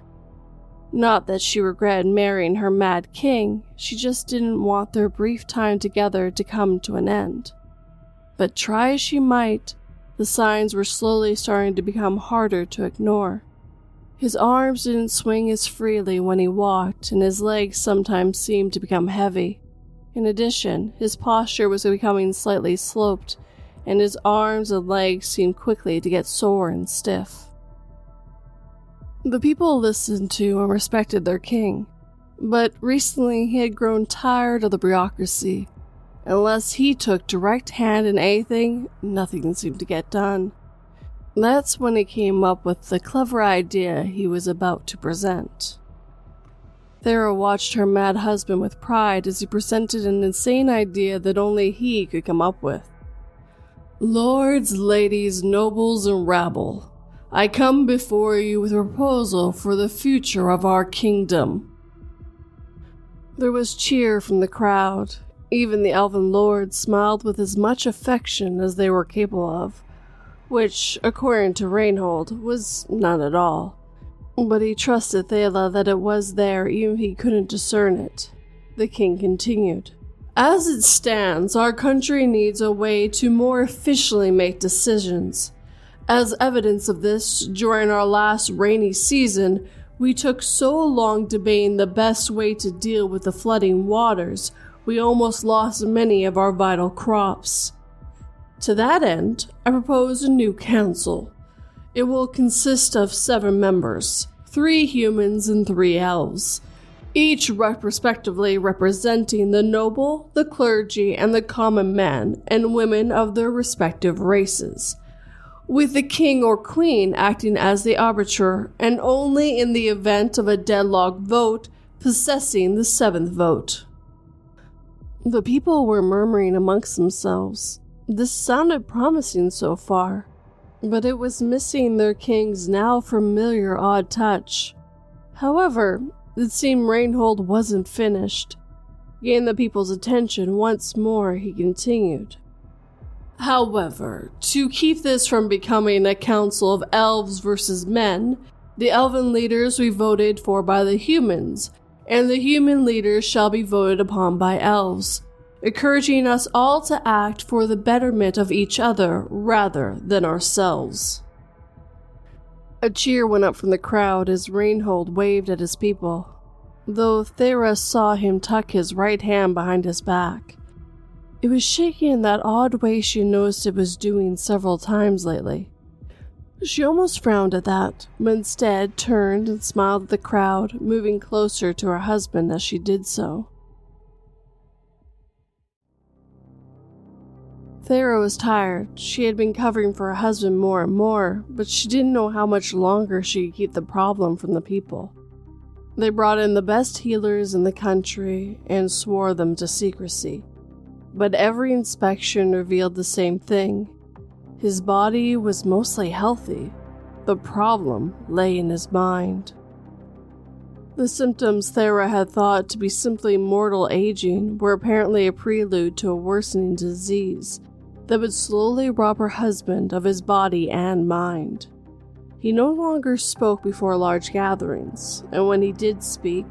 Not 0.93 1.27
that 1.27 1.43
she 1.43 1.59
regretted 1.59 2.07
marrying 2.07 2.55
her 2.55 2.71
mad 2.71 3.13
king, 3.13 3.65
she 3.75 3.97
just 3.97 4.29
didn't 4.29 4.63
want 4.63 4.93
their 4.93 5.09
brief 5.09 5.45
time 5.45 5.81
together 5.81 6.31
to 6.31 6.45
come 6.45 6.79
to 6.79 6.95
an 6.95 7.09
end. 7.09 7.51
But 8.37 8.57
try 8.57 8.93
as 8.93 9.01
she 9.01 9.21
might, 9.21 9.75
the 10.17 10.25
signs 10.25 10.75
were 10.75 10.85
slowly 10.85 11.35
starting 11.35 11.75
to 11.75 11.83
become 11.83 12.19
harder 12.19 12.65
to 12.67 12.85
ignore. 12.85 13.43
His 14.17 14.37
arms 14.37 14.85
didn't 14.85 15.11
swing 15.11 15.51
as 15.51 15.67
freely 15.67 16.19
when 16.21 16.39
he 16.39 16.49
walked, 16.49 17.13
and 17.13 17.21
his 17.21 17.43
legs 17.43 17.79
sometimes 17.79 18.39
seemed 18.39 18.73
to 18.73 18.81
become 18.81 19.09
heavy. 19.09 19.61
In 20.15 20.27
addition, 20.27 20.95
his 20.99 21.17
posture 21.17 21.69
was 21.69 21.83
becoming 21.83 22.33
slightly 22.33 22.77
sloped, 22.77 23.37
and 23.85 24.01
his 24.01 24.17
arms 24.25 24.71
and 24.71 24.87
legs 24.87 25.29
seemed 25.29 25.57
quickly 25.57 26.01
to 26.01 26.09
get 26.11 26.27
sore 26.27 26.69
and 26.69 26.89
stiff. 26.89 27.47
The 29.25 29.41
people 29.41 29.79
listened 29.79 30.31
to 30.33 30.61
and 30.61 30.71
respected 30.71 31.25
their 31.25 31.39
king, 31.39 31.87
but 32.41 32.73
recently 32.81 33.47
he 33.47 33.59
had 33.59 33.75
grown 33.75 34.07
tired 34.07 34.65
of 34.65 34.71
the 34.71 34.79
bureaucracy. 34.79 35.69
Unless 36.27 36.75
he 36.75 36.95
took 36.95 37.27
direct 37.27 37.71
hand 37.71 38.07
in 38.07 38.19
anything, 38.19 38.89
nothing 39.03 39.55
seemed 39.55 39.79
to 39.79 39.85
get 39.85 40.11
done. 40.11 40.53
That's 41.37 41.81
when 41.81 41.97
he 41.97 42.05
came 42.05 42.45
up 42.45 42.65
with 42.65 42.89
the 42.89 43.01
clever 43.01 43.43
idea 43.43 44.05
he 44.05 44.27
was 44.27 44.47
about 44.47 44.87
to 44.89 44.97
present. 44.97 45.79
Thera 47.03 47.37
watched 47.37 47.75
her 47.75 47.85
mad 47.85 48.17
husband 48.17 48.63
with 48.63 48.81
pride 48.81 49.27
as 49.27 49.41
he 49.41 49.47
presented 49.47 50.07
an 50.07 50.25
insane 50.25 50.71
idea 50.71 51.19
that 51.19 51.37
only 51.37 51.71
he 51.71 52.07
could 52.07 52.25
come 52.25 52.41
up 52.41 52.63
with. 52.63 52.89
Lords, 54.01 54.77
ladies, 54.77 55.43
nobles, 55.43 56.07
and 56.07 56.27
rabble, 56.27 56.91
I 57.31 57.49
come 57.49 57.85
before 57.85 58.39
you 58.39 58.61
with 58.61 58.73
a 58.73 58.77
proposal 58.77 59.53
for 59.53 59.77
the 59.77 59.89
future 59.89 60.51
of 60.51 60.65
our 60.65 60.85
kingdom. 60.85 61.77
There 63.37 63.53
was 63.53 63.75
cheer 63.75 64.21
from 64.21 64.41
the 64.41 64.49
crowd. 64.49 65.17
Even 65.51 65.83
the 65.83 65.93
elven 65.93 66.33
lords 66.33 66.77
smiled 66.77 67.25
with 67.25 67.39
as 67.39 67.57
much 67.57 67.87
affection 67.87 68.61
as 68.61 68.77
they 68.77 68.91
were 68.91 69.05
capable 69.05 69.49
of 69.49 69.83
which, 70.49 70.99
according 71.03 71.55
to 71.55 71.69
Reinhold, 71.69 72.43
was 72.43 72.87
none 72.89 73.21
at 73.21 73.35
all. 73.35 73.77
But 74.37 74.63
he 74.63 74.75
trusted 74.75 75.29
Thala 75.29 75.73
that 75.73 75.89
it 75.89 75.99
was 75.99 76.35
there 76.35 76.69
even 76.69 76.95
if 76.95 77.01
he 77.01 77.15
couldn't 77.15 77.49
discern 77.49 77.97
it. 77.97 78.31
The 78.77 78.89
king 78.89 79.19
continued. 79.19 79.93
As 80.37 80.67
it 80.67 80.83
stands, 80.83 81.55
our 81.55 81.73
country 81.73 82.27
needs 82.27 82.61
a 82.61 82.73
way 82.73 83.09
to 83.09 83.31
more 83.31 83.63
efficiently 83.63 84.31
make 84.31 84.59
decisions. 84.59 85.53
As 86.09 86.35
evidence 86.41 86.89
of 86.89 87.03
this, 87.03 87.47
during 87.47 87.91
our 87.91 88.07
last 88.07 88.51
rainy 88.51 88.93
season, 88.93 89.69
we 89.99 90.13
took 90.13 90.43
so 90.43 90.85
long 90.85 91.27
debating 91.27 91.77
the 91.77 91.87
best 91.87 92.31
way 92.31 92.53
to 92.55 92.73
deal 92.73 93.09
with 93.09 93.23
the 93.23 93.33
flooding 93.33 93.87
waters, 93.87 94.51
we 94.85 94.99
almost 94.99 95.45
lost 95.45 95.85
many 95.85 96.25
of 96.25 96.37
our 96.37 96.53
vital 96.53 96.91
crops. 96.91 97.73
To 98.61 98.75
that 98.75 99.03
end, 99.03 99.47
I 99.67 99.71
propose 99.71 100.23
a 100.23 100.31
new 100.31 100.53
council. 100.53 101.31
It 101.95 102.05
will 102.05 102.27
consist 102.27 102.97
of 102.97 103.13
seven 103.13 103.61
members 103.61 104.29
three 104.47 104.87
humans 104.87 105.49
and 105.49 105.67
three 105.67 105.99
elves, 105.99 106.61
each 107.13 107.51
respectively 107.51 108.57
representing 108.57 109.51
the 109.51 109.63
noble, 109.65 110.31
the 110.35 110.45
clergy, 110.45 111.17
and 111.17 111.35
the 111.35 111.43
common 111.43 111.95
men 111.95 112.41
and 112.47 112.73
women 112.73 113.11
of 113.11 113.35
their 113.35 113.51
respective 113.51 114.21
races, 114.21 114.97
with 115.67 115.93
the 115.93 116.03
king 116.03 116.45
or 116.45 116.57
queen 116.57 117.15
acting 117.15 117.57
as 117.57 117.83
the 117.83 117.97
arbiter, 117.97 118.71
and 118.79 119.01
only 119.01 119.59
in 119.59 119.73
the 119.73 119.89
event 119.89 120.39
of 120.39 120.47
a 120.47 120.57
deadlock 120.57 121.19
vote 121.19 121.69
possessing 121.99 122.77
the 122.77 122.85
seventh 122.85 123.33
vote. 123.33 123.85
The 125.27 125.43
people 125.43 125.87
were 125.87 126.03
murmuring 126.03 126.55
amongst 126.55 126.97
themselves. 126.97 127.81
This 128.07 128.31
sounded 128.31 128.87
promising 128.87 129.51
so 129.51 129.75
far, 129.75 130.27
but 130.83 131.07
it 131.07 131.19
was 131.19 131.41
missing 131.41 131.97
their 131.97 132.13
king's 132.13 132.69
now 132.69 133.01
familiar 133.01 133.79
odd 133.79 134.11
touch. 134.11 134.75
However, 135.33 136.03
it 136.37 136.53
seemed 136.53 136.87
Reinhold 136.87 137.49
wasn't 137.49 137.89
finished. 137.89 138.59
Gained 139.23 139.49
the 139.49 139.55
people's 139.55 139.91
attention 139.91 140.57
once 140.57 140.95
more, 140.95 141.37
he 141.37 141.55
continued. 141.55 142.37
However, 143.39 144.31
to 144.41 144.69
keep 144.69 145.03
this 145.03 145.27
from 145.27 145.49
becoming 145.49 146.05
a 146.05 146.15
council 146.15 146.75
of 146.75 146.85
elves 146.93 147.39
versus 147.39 147.87
men, 147.87 148.37
the 148.77 148.91
elven 148.91 149.33
leaders 149.33 149.79
we 149.79 149.89
voted 149.89 150.39
for 150.39 150.63
by 150.63 150.85
the 150.85 150.97
humans, 150.97 151.71
and 152.07 152.29
the 152.29 152.39
human 152.39 152.85
leaders 152.85 153.25
shall 153.25 153.51
be 153.51 153.63
voted 153.63 154.01
upon 154.01 154.39
by 154.39 154.59
elves, 154.59 155.23
encouraging 155.63 156.27
us 156.27 156.47
all 156.53 156.81
to 156.83 157.01
act 157.07 157.43
for 157.43 157.67
the 157.67 157.77
betterment 157.77 158.37
of 158.37 158.53
each 158.53 158.79
other 158.79 159.27
rather 159.31 159.99
than 160.01 160.25
ourselves. 160.25 161.23
A 162.83 162.91
cheer 162.91 163.27
went 163.27 163.45
up 163.45 163.57
from 163.57 163.71
the 163.71 163.79
crowd 163.79 164.29
as 164.29 164.51
Reinhold 164.51 165.17
waved 165.17 165.49
at 165.49 165.61
his 165.61 165.75
people, 165.75 166.29
though 166.87 167.25
Thera 167.25 167.79
saw 167.79 168.15
him 168.15 168.41
tuck 168.41 168.73
his 168.73 168.93
right 168.95 169.23
hand 169.23 169.55
behind 169.55 169.87
his 169.87 170.03
back. 170.03 170.57
It 171.41 171.49
was 171.49 171.63
shaking 171.63 172.11
in 172.11 172.23
that 172.23 172.41
odd 172.45 172.83
way 172.83 173.01
she 173.01 173.25
noticed 173.25 173.67
it 173.67 173.75
was 173.75 173.97
doing 173.97 174.37
several 174.37 174.77
times 174.77 175.25
lately. 175.25 175.71
She 176.63 176.83
almost 176.83 177.23
frowned 177.23 177.55
at 177.55 177.65
that, 177.65 178.07
but 178.19 178.33
instead 178.33 178.97
turned 178.97 179.49
and 179.49 179.63
smiled 179.63 180.05
at 180.05 180.09
the 180.09 180.19
crowd, 180.19 180.81
moving 180.81 181.21
closer 181.21 181.73
to 181.75 181.89
her 181.89 181.99
husband 181.99 182.53
as 182.53 182.63
she 182.63 182.79
did 182.79 183.07
so. 183.07 183.49
Thera 187.85 188.19
was 188.19 188.39
tired. 188.39 188.89
She 188.99 189.25
had 189.25 189.37
been 189.37 189.53
covering 189.53 189.93
for 189.93 190.07
her 190.07 190.15
husband 190.15 190.59
more 190.59 190.83
and 190.83 190.95
more, 190.95 191.45
but 191.51 191.69
she 191.69 191.87
didn't 191.87 192.15
know 192.15 192.31
how 192.31 192.47
much 192.47 192.73
longer 192.73 193.23
she 193.23 193.47
could 193.47 193.57
keep 193.57 193.73
the 193.75 193.83
problem 193.83 194.37
from 194.37 194.55
the 194.55 194.63
people. 194.63 195.13
They 195.97 196.09
brought 196.09 196.39
in 196.39 196.55
the 196.55 196.63
best 196.63 196.99
healers 196.99 197.55
in 197.55 197.65
the 197.65 197.73
country 197.73 198.59
and 198.67 198.91
swore 198.91 199.35
them 199.35 199.55
to 199.57 199.69
secrecy. 199.69 200.43
But 201.13 201.35
every 201.35 201.73
inspection 201.73 202.53
revealed 202.53 202.95
the 202.95 203.05
same 203.05 203.39
thing. 203.39 203.91
His 204.59 204.81
body 204.81 205.37
was 205.37 205.65
mostly 205.65 206.11
healthy. 206.11 206.73
The 207.27 207.37
problem 207.37 208.15
lay 208.29 208.59
in 208.59 208.71
his 208.71 208.91
mind. 208.93 209.53
The 210.97 211.09
symptoms 211.09 211.73
Thera 211.73 212.09
had 212.09 212.31
thought 212.31 212.69
to 212.69 212.79
be 212.79 212.89
simply 212.89 213.37
mortal 213.37 213.89
aging 213.91 214.59
were 214.59 214.73
apparently 214.73 215.27
a 215.27 215.33
prelude 215.33 215.97
to 215.99 216.11
a 216.11 216.17
worsening 216.17 216.77
disease 216.77 217.61
that 218.07 218.21
would 218.21 218.33
slowly 218.33 218.91
rob 218.91 219.19
her 219.19 219.29
husband 219.29 219.93
of 219.93 220.05
his 220.05 220.23
body 220.23 220.71
and 220.71 221.09
mind. 221.09 221.67
He 222.39 222.53
no 222.53 222.71
longer 222.71 223.17
spoke 223.17 223.63
before 223.63 223.97
large 223.97 224.33
gatherings, 224.33 225.25
and 225.33 225.49
when 225.49 225.63
he 225.63 225.73
did 225.73 226.03
speak, 226.03 226.47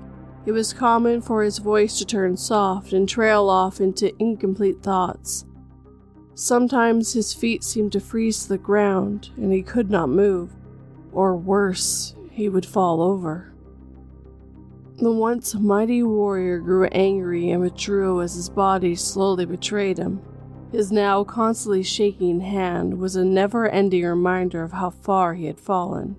it 0.46 0.52
was 0.52 0.74
common 0.74 1.22
for 1.22 1.44
his 1.44 1.60
voice 1.60 1.98
to 2.00 2.06
turn 2.06 2.36
soft 2.36 2.92
and 2.92 3.08
trail 3.08 3.48
off 3.48 3.80
into 3.80 4.12
incomplete 4.20 4.82
thoughts. 4.82 5.46
Sometimes 6.36 7.14
his 7.14 7.34
feet 7.34 7.64
seemed 7.64 7.92
to 7.92 8.00
freeze 8.00 8.44
to 8.44 8.50
the 8.50 8.58
ground 8.58 9.30
and 9.38 9.54
he 9.54 9.62
could 9.62 9.92
not 9.92 10.10
move, 10.10 10.56
or 11.12 11.36
worse, 11.36 12.16
he 12.32 12.50
would 12.50 12.66
fall 12.66 13.02
over. 13.02 13.54
The 14.98 15.12
once 15.12 15.54
mighty 15.54 16.02
warrior 16.02 16.60
grew 16.60 16.86
angry 16.86 17.52
and 17.52 17.62
withdrew 17.62 18.22
as 18.22 18.36
his 18.36 18.50
body 18.50 18.96
slowly 18.96 19.46
betrayed 19.46 19.98
him. 19.98 20.22
His 20.72 20.92
now 20.92 21.24
constantly 21.24 21.84
shaking 21.84 22.40
hand 22.40 22.98
was 22.98 23.16
a 23.16 23.24
never 23.24 23.68
ending 23.68 24.04
reminder 24.04 24.64
of 24.64 24.72
how 24.72 24.90
far 24.90 25.36
he 25.36 25.46
had 25.46 25.60
fallen. 25.60 26.16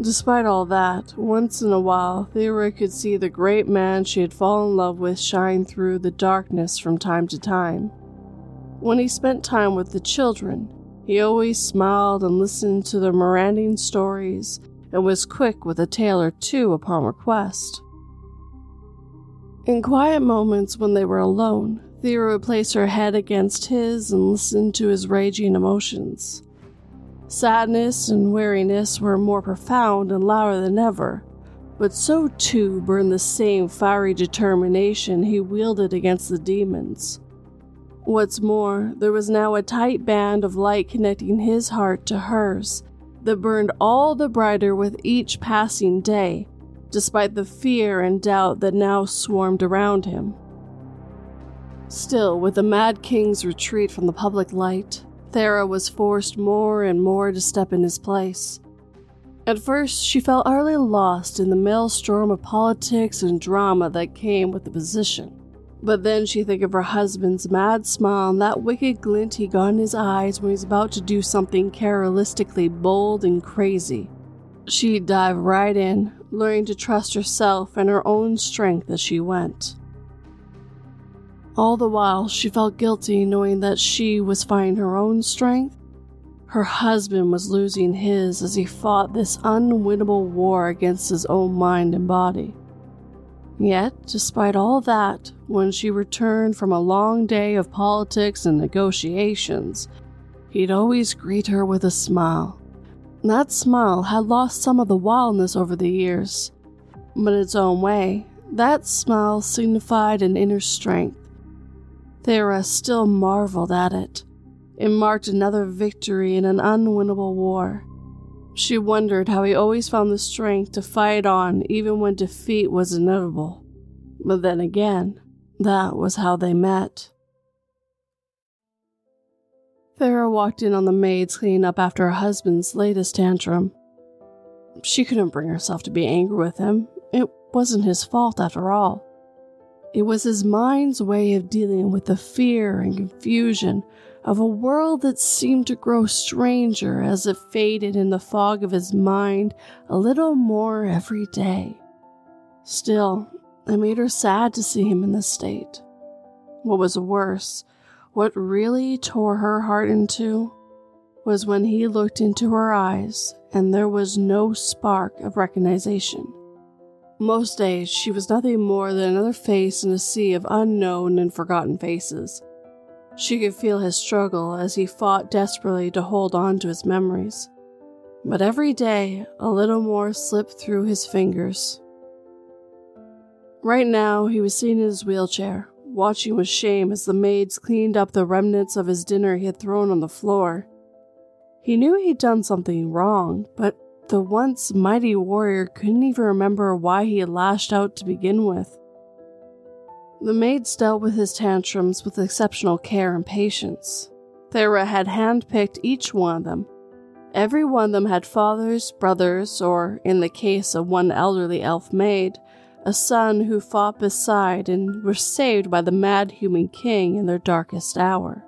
Despite 0.00 0.46
all 0.46 0.64
that, 0.66 1.14
once 1.16 1.62
in 1.62 1.72
a 1.72 1.78
while, 1.78 2.28
Theora 2.32 2.72
could 2.72 2.92
see 2.92 3.16
the 3.16 3.28
great 3.28 3.68
man 3.68 4.02
she 4.04 4.22
had 4.22 4.32
fallen 4.32 4.70
in 4.70 4.76
love 4.76 4.98
with 4.98 5.20
shine 5.20 5.64
through 5.64 5.98
the 6.00 6.10
darkness 6.10 6.78
from 6.78 6.98
time 6.98 7.28
to 7.28 7.38
time. 7.38 7.92
When 8.80 8.98
he 8.98 9.08
spent 9.08 9.44
time 9.44 9.74
with 9.74 9.92
the 9.92 10.00
children, 10.00 10.66
he 11.06 11.20
always 11.20 11.58
smiled 11.58 12.24
and 12.24 12.38
listened 12.38 12.86
to 12.86 12.98
their 12.98 13.12
miranding 13.12 13.76
stories 13.76 14.58
and 14.90 15.04
was 15.04 15.26
quick 15.26 15.66
with 15.66 15.78
a 15.78 15.86
tale 15.86 16.20
or 16.20 16.30
two 16.30 16.72
upon 16.72 17.04
request. 17.04 17.82
In 19.66 19.82
quiet 19.82 20.20
moments 20.20 20.78
when 20.78 20.94
they 20.94 21.04
were 21.04 21.18
alone, 21.18 21.82
Thea 22.00 22.24
would 22.28 22.42
place 22.42 22.72
her 22.72 22.86
head 22.86 23.14
against 23.14 23.66
his 23.66 24.12
and 24.12 24.32
listen 24.32 24.72
to 24.72 24.86
his 24.88 25.08
raging 25.08 25.54
emotions. 25.54 26.42
Sadness 27.28 28.08
and 28.08 28.32
weariness 28.32 28.98
were 28.98 29.18
more 29.18 29.42
profound 29.42 30.10
and 30.10 30.24
louder 30.24 30.62
than 30.62 30.78
ever, 30.78 31.22
but 31.78 31.92
so 31.92 32.28
too 32.38 32.80
burned 32.80 33.12
the 33.12 33.18
same 33.18 33.68
fiery 33.68 34.14
determination 34.14 35.22
he 35.22 35.38
wielded 35.38 35.92
against 35.92 36.30
the 36.30 36.38
demons. 36.38 37.20
What's 38.04 38.40
more, 38.40 38.94
there 38.96 39.12
was 39.12 39.28
now 39.28 39.54
a 39.54 39.62
tight 39.62 40.04
band 40.06 40.42
of 40.42 40.56
light 40.56 40.88
connecting 40.88 41.40
his 41.40 41.68
heart 41.68 42.06
to 42.06 42.18
hers 42.18 42.82
that 43.22 43.42
burned 43.42 43.72
all 43.80 44.14
the 44.14 44.28
brighter 44.28 44.74
with 44.74 44.96
each 45.04 45.38
passing 45.38 46.00
day, 46.00 46.48
despite 46.90 47.34
the 47.34 47.44
fear 47.44 48.00
and 48.00 48.22
doubt 48.22 48.60
that 48.60 48.72
now 48.72 49.04
swarmed 49.04 49.62
around 49.62 50.06
him. 50.06 50.34
Still, 51.88 52.40
with 52.40 52.54
the 52.54 52.62
Mad 52.62 53.02
King's 53.02 53.44
retreat 53.44 53.90
from 53.90 54.06
the 54.06 54.12
public 54.12 54.52
light, 54.52 55.04
Thera 55.32 55.68
was 55.68 55.88
forced 55.88 56.38
more 56.38 56.84
and 56.84 57.02
more 57.02 57.30
to 57.32 57.40
step 57.40 57.72
in 57.72 57.82
his 57.82 57.98
place. 57.98 58.60
At 59.46 59.58
first, 59.58 60.04
she 60.04 60.20
felt 60.20 60.46
utterly 60.46 60.76
lost 60.76 61.38
in 61.40 61.50
the 61.50 61.56
maelstrom 61.56 62.30
of 62.30 62.40
politics 62.42 63.22
and 63.22 63.40
drama 63.40 63.90
that 63.90 64.14
came 64.14 64.50
with 64.52 64.64
the 64.64 64.70
position. 64.70 65.39
But 65.82 66.02
then 66.02 66.26
she 66.26 66.44
think 66.44 66.62
of 66.62 66.72
her 66.72 66.82
husband's 66.82 67.50
mad 67.50 67.86
smile 67.86 68.30
and 68.30 68.42
that 68.42 68.62
wicked 68.62 69.00
glint 69.00 69.34
he 69.34 69.46
got 69.46 69.68
in 69.68 69.78
his 69.78 69.94
eyes 69.94 70.40
when 70.40 70.50
he 70.50 70.52
was 70.52 70.64
about 70.64 70.92
to 70.92 71.00
do 71.00 71.22
something 71.22 71.70
characteristically 71.70 72.68
bold 72.68 73.24
and 73.24 73.42
crazy. 73.42 74.10
She'd 74.68 75.06
dive 75.06 75.38
right 75.38 75.76
in, 75.76 76.12
learning 76.30 76.66
to 76.66 76.74
trust 76.74 77.14
herself 77.14 77.76
and 77.76 77.88
her 77.88 78.06
own 78.06 78.36
strength 78.36 78.90
as 78.90 79.00
she 79.00 79.20
went. 79.20 79.76
All 81.56 81.76
the 81.76 81.88
while, 81.88 82.28
she 82.28 82.48
felt 82.50 82.76
guilty 82.76 83.24
knowing 83.24 83.60
that 83.60 83.78
she 83.78 84.20
was 84.20 84.44
finding 84.44 84.76
her 84.76 84.96
own 84.96 85.22
strength. 85.22 85.76
Her 86.46 86.64
husband 86.64 87.32
was 87.32 87.50
losing 87.50 87.94
his 87.94 88.42
as 88.42 88.54
he 88.54 88.64
fought 88.64 89.12
this 89.12 89.38
unwinnable 89.38 90.26
war 90.26 90.68
against 90.68 91.10
his 91.10 91.26
own 91.26 91.52
mind 91.54 91.94
and 91.94 92.06
body. 92.06 92.54
Yet, 93.60 93.92
despite 94.06 94.56
all 94.56 94.80
that, 94.80 95.30
when 95.46 95.70
she 95.70 95.90
returned 95.90 96.56
from 96.56 96.72
a 96.72 96.80
long 96.80 97.26
day 97.26 97.54
of 97.54 97.70
politics 97.70 98.46
and 98.46 98.58
negotiations, 98.58 99.86
he'd 100.48 100.70
always 100.70 101.14
greet 101.14 101.46
her 101.46 101.64
with 101.64 101.84
a 101.84 101.90
smile. 101.90 102.58
That 103.22 103.52
smile 103.52 104.02
had 104.04 104.24
lost 104.24 104.62
some 104.62 104.80
of 104.80 104.88
the 104.88 104.96
wildness 104.96 105.54
over 105.54 105.76
the 105.76 105.90
years, 105.90 106.50
but 107.14 107.34
in 107.34 107.40
its 107.40 107.54
own 107.54 107.82
way, 107.82 108.26
that 108.50 108.86
smile 108.86 109.42
signified 109.42 110.22
an 110.22 110.36
inner 110.36 110.60
strength 110.60 111.20
Thera 112.22 112.64
still 112.64 113.06
marveled 113.06 113.72
at 113.72 113.92
it. 113.92 114.24
It 114.76 114.90
marked 114.90 115.26
another 115.26 115.64
victory 115.64 116.36
in 116.36 116.44
an 116.44 116.58
unwinnable 116.58 117.34
war. 117.34 117.84
She 118.60 118.76
wondered 118.76 119.30
how 119.30 119.42
he 119.44 119.54
always 119.54 119.88
found 119.88 120.12
the 120.12 120.18
strength 120.18 120.72
to 120.72 120.82
fight 120.82 121.24
on 121.24 121.62
even 121.70 121.98
when 121.98 122.14
defeat 122.14 122.70
was 122.70 122.92
inevitable. 122.92 123.64
But 124.22 124.42
then 124.42 124.60
again, 124.60 125.18
that 125.58 125.96
was 125.96 126.16
how 126.16 126.36
they 126.36 126.52
met. 126.52 127.10
Thera 129.98 130.30
walked 130.30 130.62
in 130.62 130.74
on 130.74 130.84
the 130.84 130.92
maids 130.92 131.38
cleaning 131.38 131.64
up 131.64 131.78
after 131.78 132.04
her 132.04 132.10
husband's 132.10 132.74
latest 132.74 133.14
tantrum. 133.14 133.72
She 134.82 135.06
couldn't 135.06 135.30
bring 135.30 135.48
herself 135.48 135.82
to 135.84 135.90
be 135.90 136.06
angry 136.06 136.36
with 136.36 136.58
him. 136.58 136.86
It 137.14 137.30
wasn't 137.54 137.86
his 137.86 138.04
fault 138.04 138.38
after 138.38 138.70
all. 138.70 139.02
It 139.94 140.02
was 140.02 140.24
his 140.24 140.44
mind's 140.44 141.00
way 141.00 141.32
of 141.32 141.48
dealing 141.48 141.90
with 141.90 142.04
the 142.04 142.16
fear 142.16 142.80
and 142.80 142.94
confusion 142.94 143.84
of 144.24 144.38
a 144.38 144.46
world 144.46 145.02
that 145.02 145.18
seemed 145.18 145.66
to 145.66 145.74
grow 145.74 146.06
stranger 146.06 147.02
as 147.02 147.26
it 147.26 147.36
faded 147.50 147.96
in 147.96 148.10
the 148.10 148.18
fog 148.18 148.62
of 148.62 148.70
his 148.70 148.92
mind 148.92 149.54
a 149.88 149.96
little 149.96 150.34
more 150.34 150.84
every 150.84 151.26
day. 151.26 151.78
Still, 152.64 153.30
it 153.66 153.76
made 153.78 153.98
her 153.98 154.08
sad 154.08 154.52
to 154.54 154.62
see 154.62 154.88
him 154.88 155.02
in 155.02 155.12
this 155.12 155.26
state. 155.26 155.82
What 156.62 156.78
was 156.78 156.98
worse, 156.98 157.64
what 158.12 158.36
really 158.36 158.98
tore 158.98 159.36
her 159.36 159.62
heart 159.62 159.88
in 159.88 160.06
two, 160.06 160.52
was 161.24 161.46
when 161.46 161.64
he 161.64 161.86
looked 161.86 162.20
into 162.20 162.52
her 162.52 162.72
eyes 162.72 163.34
and 163.52 163.72
there 163.72 163.88
was 163.88 164.18
no 164.18 164.52
spark 164.52 165.18
of 165.20 165.36
recognition. 165.36 166.32
Most 167.18 167.58
days, 167.58 167.88
she 167.90 168.10
was 168.10 168.30
nothing 168.30 168.60
more 168.60 168.94
than 168.94 169.10
another 169.10 169.32
face 169.32 169.84
in 169.84 169.92
a 169.92 169.98
sea 169.98 170.32
of 170.32 170.46
unknown 170.48 171.18
and 171.18 171.32
forgotten 171.32 171.76
faces. 171.76 172.42
She 173.20 173.38
could 173.38 173.54
feel 173.54 173.80
his 173.80 173.96
struggle 173.96 174.54
as 174.54 174.74
he 174.74 174.86
fought 174.86 175.30
desperately 175.30 175.90
to 175.90 176.00
hold 176.00 176.34
on 176.34 176.58
to 176.60 176.68
his 176.68 176.86
memories. 176.86 177.50
But 178.24 178.40
every 178.40 178.72
day, 178.72 179.26
a 179.38 179.50
little 179.50 179.82
more 179.82 180.14
slipped 180.14 180.58
through 180.58 180.84
his 180.84 181.04
fingers. 181.04 181.82
Right 183.62 183.86
now, 183.86 184.26
he 184.26 184.40
was 184.40 184.56
sitting 184.56 184.78
in 184.78 184.86
his 184.86 185.04
wheelchair, 185.04 185.68
watching 185.84 186.34
with 186.34 186.48
shame 186.48 186.92
as 186.92 187.04
the 187.04 187.12
maids 187.12 187.58
cleaned 187.58 187.94
up 187.94 188.12
the 188.12 188.24
remnants 188.24 188.74
of 188.74 188.86
his 188.86 189.04
dinner 189.04 189.36
he 189.36 189.44
had 189.44 189.58
thrown 189.58 189.90
on 189.90 190.00
the 190.00 190.08
floor. 190.08 190.66
He 191.62 191.76
knew 191.76 191.98
he'd 191.98 192.16
done 192.16 192.42
something 192.42 192.90
wrong, 192.90 193.44
but 193.54 193.76
the 194.08 194.22
once 194.22 194.72
mighty 194.72 195.14
warrior 195.14 195.66
couldn't 195.66 196.04
even 196.04 196.24
remember 196.24 196.74
why 196.74 197.04
he 197.04 197.18
had 197.18 197.28
lashed 197.28 197.70
out 197.70 197.96
to 197.96 198.06
begin 198.06 198.46
with. 198.46 198.78
The 200.22 200.34
maids 200.34 200.76
dealt 200.76 201.00
with 201.00 201.14
his 201.14 201.32
tantrums 201.32 202.04
with 202.04 202.18
exceptional 202.18 202.76
care 202.76 203.14
and 203.14 203.24
patience. 203.24 204.10
Thera 204.50 204.84
had 204.84 205.06
handpicked 205.06 205.78
each 205.82 206.12
one 206.12 206.36
of 206.36 206.44
them. 206.44 206.66
Every 207.32 207.64
one 207.64 207.86
of 207.86 207.92
them 207.92 208.04
had 208.04 208.26
fathers, 208.26 208.92
brothers, 208.92 209.62
or, 209.62 210.00
in 210.04 210.20
the 210.20 210.28
case 210.28 210.74
of 210.74 210.88
one 210.88 211.10
elderly 211.10 211.62
elf 211.62 211.92
maid, 211.92 212.36
a 212.84 212.92
son 212.92 213.40
who 213.42 213.60
fought 213.60 213.98
beside 213.98 214.68
and 214.68 215.02
were 215.04 215.14
saved 215.14 215.70
by 215.70 215.80
the 215.80 215.92
mad 215.92 216.32
human 216.32 216.68
king 216.68 217.16
in 217.16 217.26
their 217.26 217.38
darkest 217.38 217.96
hour. 217.96 218.44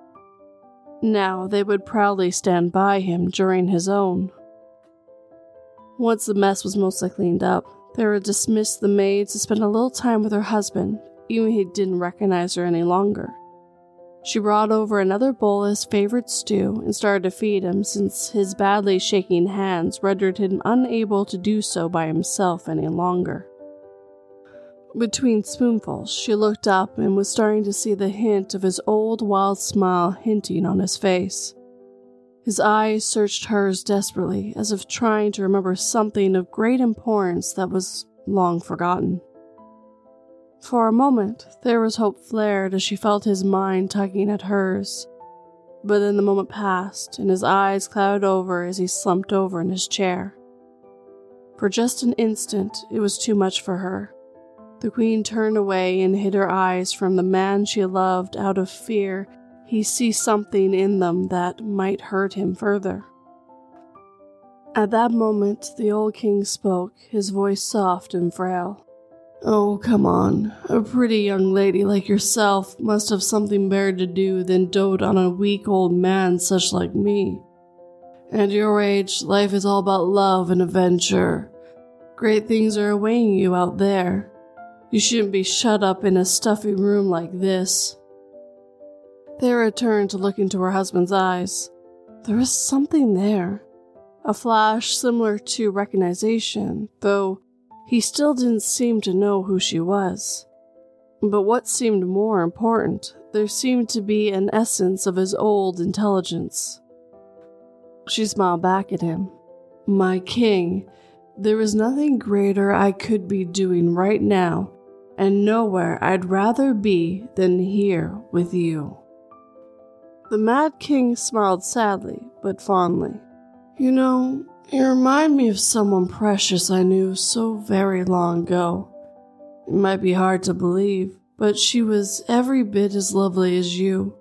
Now 1.01 1.47
they 1.47 1.63
would 1.63 1.87
proudly 1.87 2.31
stand 2.31 2.73
by 2.73 3.01
him 3.01 3.29
during 3.29 3.69
his 3.69 3.89
own. 3.89 4.31
Once 5.99 6.27
the 6.27 6.35
mess 6.35 6.65
was 6.65 6.77
mostly 6.77 7.09
cleaned 7.09 7.43
up, 7.43 7.65
Thera 7.97 8.23
dismissed 8.23 8.81
the 8.81 8.89
maids 8.89 9.33
to 9.33 9.39
spend 9.39 9.63
a 9.63 9.69
little 9.69 9.91
time 9.91 10.23
with 10.23 10.33
her 10.33 10.43
husband, 10.43 10.99
even 11.33 11.51
he 11.51 11.65
didn't 11.65 11.99
recognize 11.99 12.55
her 12.55 12.65
any 12.65 12.83
longer. 12.83 13.33
She 14.25 14.39
brought 14.39 14.71
over 14.71 15.01
another 15.01 15.33
bowl 15.33 15.65
of 15.65 15.71
his 15.71 15.85
favorite 15.85 16.31
stew 16.31 16.81
and 16.85 16.95
started 16.95 17.25
to 17.25 17.31
feed 17.31 17.65
him 17.65 17.83
since 17.83 18.31
his 18.31 18.55
badly 18.55 19.01
shaking 19.01 19.49
hands 19.49 20.01
rendered 20.03 20.39
him 20.39 20.63
unable 20.65 21.25
to 21.25 21.37
do 21.37 21.61
so 21.61 21.89
by 21.89 22.07
himself 22.07 22.69
any 22.69 22.87
longer. 22.87 23.49
Between 24.97 25.43
spoonfuls, 25.43 26.13
she 26.13 26.35
looked 26.35 26.69
up 26.69 26.99
and 26.99 27.17
was 27.17 27.29
starting 27.29 27.65
to 27.65 27.73
see 27.73 27.95
the 27.95 28.11
hint 28.11 28.55
of 28.55 28.63
his 28.63 28.81
old 28.87 29.23
wild 29.23 29.59
smile 29.59 30.13
hinting 30.13 30.67
on 30.67 30.79
his 30.79 30.97
face. 30.97 31.55
His 32.45 32.61
eyes 32.61 33.05
searched 33.05 33.47
hers 33.47 33.83
desperately, 33.83 34.53
as 34.55 34.71
if 34.71 34.87
trying 34.87 35.33
to 35.33 35.43
remember 35.43 35.75
something 35.75 36.37
of 36.37 36.51
great 36.51 36.81
importance 36.81 37.53
that 37.55 37.71
was 37.71 38.07
long 38.27 38.61
forgotten. 38.61 39.21
For 40.63 40.87
a 40.87 40.93
moment, 40.93 41.47
there 41.63 41.81
was 41.81 41.97
hope 41.97 42.21
flared 42.21 42.73
as 42.73 42.83
she 42.83 42.95
felt 42.95 43.25
his 43.25 43.43
mind 43.43 43.91
tugging 43.91 44.31
at 44.31 44.43
hers. 44.43 45.07
But 45.85 45.99
then 45.99 46.17
the 46.17 46.23
moment 46.23 46.49
passed, 46.49 47.19
and 47.19 47.29
his 47.29 47.43
eyes 47.43 47.89
clouded 47.89 48.25
over 48.25 48.65
as 48.65 48.79
he 48.79 48.87
slumped 48.87 49.33
over 49.33 49.61
in 49.61 49.71
his 49.71 49.89
chair. 49.89 50.37
For 51.59 51.69
just 51.69 52.05
an 52.05 52.13
instant, 52.15 52.77
it 52.93 53.01
was 53.01 53.19
too 53.19 53.35
much 53.35 53.61
for 53.61 53.79
her. 53.79 54.15
The 54.81 54.91
queen 54.91 55.25
turned 55.25 55.57
away 55.57 56.01
and 56.01 56.17
hid 56.17 56.35
her 56.35 56.51
eyes 56.51 56.93
from 56.93 57.17
the 57.17 57.23
man 57.23 57.65
she 57.65 57.85
loved 57.85 58.37
out 58.37 58.59
of 58.59 58.71
fear 58.71 59.29
he 59.73 59.83
see 59.83 60.13
something 60.13 60.75
in 60.75 60.99
them 60.99 61.29
that 61.29 61.65
might 61.65 62.01
hurt 62.01 62.35
him 62.35 62.55
further. 62.55 63.05
At 64.75 64.91
that 64.91 65.11
moment, 65.11 65.71
the 65.79 65.91
old 65.91 66.15
king 66.15 66.45
spoke, 66.45 66.93
his 67.09 67.31
voice 67.31 67.63
soft 67.63 68.13
and 68.13 68.35
frail. 68.35 68.85
Oh, 69.45 69.77
come 69.83 70.07
on. 70.07 70.55
A 70.69 70.81
pretty 70.81 71.19
young 71.19 71.53
lady 71.53 71.85
like 71.85 72.09
yourself 72.09 72.79
must 72.79 73.11
have 73.11 73.25
something 73.25 73.69
better 73.69 73.93
to 73.93 74.07
do 74.07 74.45
than 74.45 74.71
dote 74.71 75.03
on 75.03 75.19
a 75.19 75.31
weak 75.31 75.67
old 75.67 75.93
man 75.93 76.39
such 76.39 76.73
like 76.73 76.95
me. 76.95 77.41
At 78.31 78.51
your 78.51 78.81
age, 78.81 79.23
life 79.23 79.53
is 79.53 79.67
all 79.67 79.81
about 79.81 80.07
love 80.07 80.51
and 80.51 80.63
adventure. 80.63 81.51
Great 82.15 82.47
things 82.47 82.79
are 82.79 82.91
awaiting 82.91 83.35
you 83.35 83.57
out 83.57 83.79
there. 83.79 84.31
You 84.93 85.01
shouldn't 85.01 85.33
be 85.33 85.43
shut 85.43 85.83
up 85.83 86.05
in 86.05 86.17
a 86.17 86.25
stuffy 86.25 86.75
room 86.75 87.09
like 87.09 87.33
this. 87.33 87.97
Thera 89.41 89.75
turned 89.75 90.11
to 90.11 90.19
look 90.19 90.39
into 90.39 90.61
her 90.61 90.71
husband's 90.71 91.11
eyes. 91.11 91.69
There 92.25 92.37
was 92.37 92.53
something 92.53 93.15
there. 93.15 93.65
A 94.25 94.33
flash 94.33 94.97
similar 94.97 95.37
to 95.37 95.73
recognition, 95.73 96.89
though 97.01 97.41
he 97.93 98.01
still 98.01 98.33
didn't 98.33 98.63
seem 98.63 99.03
to 99.03 99.13
know 99.13 99.43
who 99.43 99.61
she 99.61 99.79
was. 99.79 100.47
But 101.21 101.43
what 101.43 101.69
seemed 101.69 102.07
more 102.07 102.41
important, 102.41 103.15
there 103.35 103.47
seemed 103.47 103.91
to 103.91 104.01
be 104.01 104.31
an 104.31 104.49
essence 104.51 105.07
of 105.07 105.17
his 105.17 105.35
old 105.35 105.79
intelligence. 105.79 106.81
She 108.09 108.25
smiled 108.25 108.63
back 108.63 108.95
at 108.95 109.03
him. 109.03 109.31
My 109.87 110.21
king, 110.21 110.89
there 111.37 111.61
is 111.61 111.75
nothing 111.75 112.19
greater 112.19 112.73
I 112.73 112.93
could 112.93 113.29
be 113.29 113.45
doing 113.45 113.95
right 113.95 114.23
now, 114.23 114.71
and 115.19 115.45
nowhere 115.45 116.03
I'd 116.03 116.25
rather 116.25 116.73
be 116.73 117.27
than 117.35 117.59
here 117.59 118.19
with 118.33 118.55
you. 118.55 118.97
The 120.31 120.39
Mad 120.39 120.79
King 120.79 121.15
smiled 121.15 121.63
sadly, 121.63 122.23
but 122.43 122.63
fondly. 122.63 123.21
You 123.77 123.93
know, 123.93 124.47
you 124.73 124.87
remind 124.87 125.37
me 125.37 125.49
of 125.51 125.61
someone 125.61 126.09
precious 126.09 126.71
I 126.71 126.83
knew 126.83 127.15
so 127.15 127.57
very 127.57 128.05
long 128.05 128.45
ago. 128.45 128.89
It 129.69 129.75
might 129.75 129.99
be 129.99 130.15
hard 130.15 130.43
to 130.45 130.55
believe, 130.55 131.19
but 131.37 131.59
she 131.59 131.83
was 131.83 132.25
every 132.27 132.63
bit 132.63 132.95
as 132.95 133.15
lovely 133.15 133.59
as 133.59 133.79
you. 133.79 134.17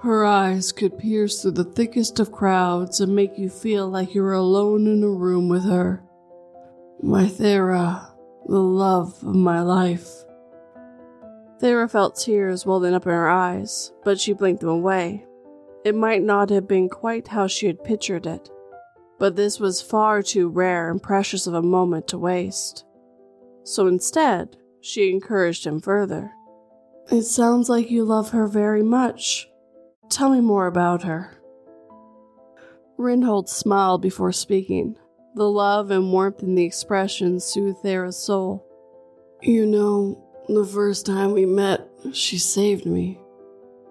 Her 0.00 0.24
eyes 0.24 0.72
could 0.72 0.98
pierce 0.98 1.42
through 1.42 1.52
the 1.52 1.64
thickest 1.64 2.20
of 2.20 2.32
crowds 2.32 3.00
and 3.00 3.14
make 3.14 3.38
you 3.38 3.50
feel 3.50 3.88
like 3.88 4.14
you 4.14 4.22
were 4.22 4.32
alone 4.32 4.86
in 4.86 5.02
a 5.02 5.08
room 5.08 5.50
with 5.50 5.64
her. 5.64 6.02
My 7.02 7.24
Thera, 7.26 8.12
the 8.46 8.60
love 8.60 9.22
of 9.22 9.34
my 9.34 9.60
life. 9.60 10.08
Thera 11.60 11.90
felt 11.90 12.16
tears 12.16 12.64
welling 12.64 12.94
up 12.94 13.06
in 13.06 13.12
her 13.12 13.28
eyes, 13.28 13.92
but 14.04 14.18
she 14.18 14.32
blinked 14.32 14.62
them 14.62 14.70
away. 14.70 15.26
It 15.84 15.94
might 15.94 16.22
not 16.22 16.48
have 16.48 16.66
been 16.66 16.88
quite 16.88 17.28
how 17.28 17.46
she 17.46 17.66
had 17.66 17.84
pictured 17.84 18.26
it, 18.26 18.50
but 19.24 19.36
this 19.36 19.58
was 19.58 19.80
far 19.80 20.22
too 20.22 20.50
rare 20.50 20.90
and 20.90 21.02
precious 21.02 21.46
of 21.46 21.54
a 21.54 21.62
moment 21.62 22.06
to 22.06 22.18
waste. 22.18 22.84
So 23.62 23.86
instead, 23.86 24.58
she 24.82 25.10
encouraged 25.10 25.66
him 25.66 25.80
further. 25.80 26.30
It 27.10 27.22
sounds 27.22 27.70
like 27.70 27.90
you 27.90 28.04
love 28.04 28.32
her 28.32 28.46
very 28.46 28.82
much. 28.82 29.48
Tell 30.10 30.28
me 30.28 30.42
more 30.42 30.66
about 30.66 31.04
her. 31.04 31.38
Reinhold 32.98 33.48
smiled 33.48 34.02
before 34.02 34.30
speaking. 34.30 34.94
The 35.36 35.48
love 35.48 35.90
and 35.90 36.12
warmth 36.12 36.42
in 36.42 36.54
the 36.54 36.64
expression 36.64 37.40
soothed 37.40 37.78
Thera's 37.78 38.18
soul. 38.18 38.62
You 39.40 39.64
know, 39.64 40.22
the 40.50 40.66
first 40.66 41.06
time 41.06 41.32
we 41.32 41.46
met, 41.46 41.88
she 42.12 42.36
saved 42.36 42.84
me. 42.84 43.18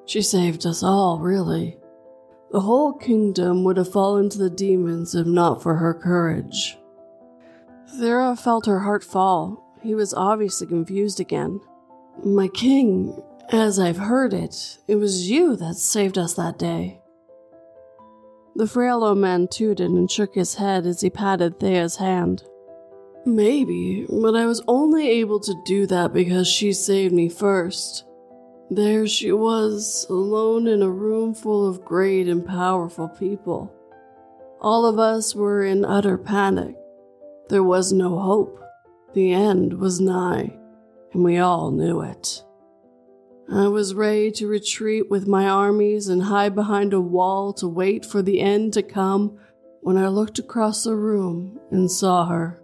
She 0.05 0.21
saved 0.21 0.67
us 0.67 0.83
all, 0.83 1.17
really. 1.17 1.79
The 2.53 2.61
whole 2.61 2.93
kingdom 2.93 3.63
would 3.63 3.77
have 3.77 3.91
fallen 3.91 4.29
to 4.29 4.37
the 4.37 4.49
demons 4.49 5.15
if 5.15 5.25
not 5.25 5.63
for 5.63 5.73
her 5.73 5.91
courage. 5.91 6.77
Thera 7.97 8.37
felt 8.37 8.67
her 8.67 8.81
heart 8.81 9.03
fall. 9.03 9.75
He 9.81 9.95
was 9.95 10.13
obviously 10.13 10.67
confused 10.67 11.19
again. 11.19 11.59
My 12.23 12.47
king, 12.47 13.19
as 13.49 13.79
I've 13.79 13.97
heard 13.97 14.35
it, 14.35 14.77
it 14.87 14.97
was 14.97 15.31
you 15.31 15.55
that 15.55 15.77
saved 15.77 16.15
us 16.19 16.35
that 16.35 16.59
day. 16.59 17.01
The 18.55 18.67
frail 18.67 19.03
old 19.03 19.17
man 19.17 19.47
tooted 19.47 19.89
and 19.89 20.09
shook 20.09 20.35
his 20.35 20.53
head 20.53 20.85
as 20.85 21.01
he 21.01 21.09
patted 21.09 21.59
Thera's 21.59 21.95
hand. 21.95 22.43
Maybe, 23.25 24.05
but 24.07 24.35
I 24.35 24.45
was 24.45 24.61
only 24.67 25.09
able 25.09 25.39
to 25.39 25.55
do 25.65 25.87
that 25.87 26.13
because 26.13 26.47
she 26.47 26.71
saved 26.71 27.15
me 27.15 27.29
first. 27.29 28.05
There 28.75 29.05
she 29.05 29.31
was, 29.31 30.07
alone 30.09 30.65
in 30.65 30.81
a 30.81 30.89
room 30.89 31.35
full 31.35 31.67
of 31.67 31.85
great 31.85 32.27
and 32.27 32.43
powerful 32.43 33.07
people. 33.07 33.71
All 34.59 34.87
of 34.87 34.97
us 34.97 35.35
were 35.35 35.63
in 35.63 35.85
utter 35.85 36.17
panic. 36.17 36.75
There 37.49 37.61
was 37.61 37.93
no 37.93 38.17
hope. 38.17 38.59
The 39.13 39.31
end 39.31 39.75
was 39.75 40.01
nigh, 40.01 40.57
and 41.11 41.23
we 41.23 41.37
all 41.37 41.69
knew 41.69 42.01
it. 42.01 42.43
I 43.47 43.67
was 43.67 43.93
ready 43.93 44.31
to 44.31 44.47
retreat 44.47 45.07
with 45.07 45.27
my 45.27 45.47
armies 45.47 46.07
and 46.07 46.23
hide 46.23 46.55
behind 46.55 46.93
a 46.93 46.99
wall 46.99 47.53
to 47.53 47.67
wait 47.67 48.03
for 48.03 48.23
the 48.23 48.39
end 48.39 48.73
to 48.73 48.81
come 48.81 49.37
when 49.81 49.97
I 49.97 50.07
looked 50.07 50.39
across 50.39 50.83
the 50.83 50.95
room 50.95 51.59
and 51.69 51.91
saw 51.91 52.25
her. 52.25 52.59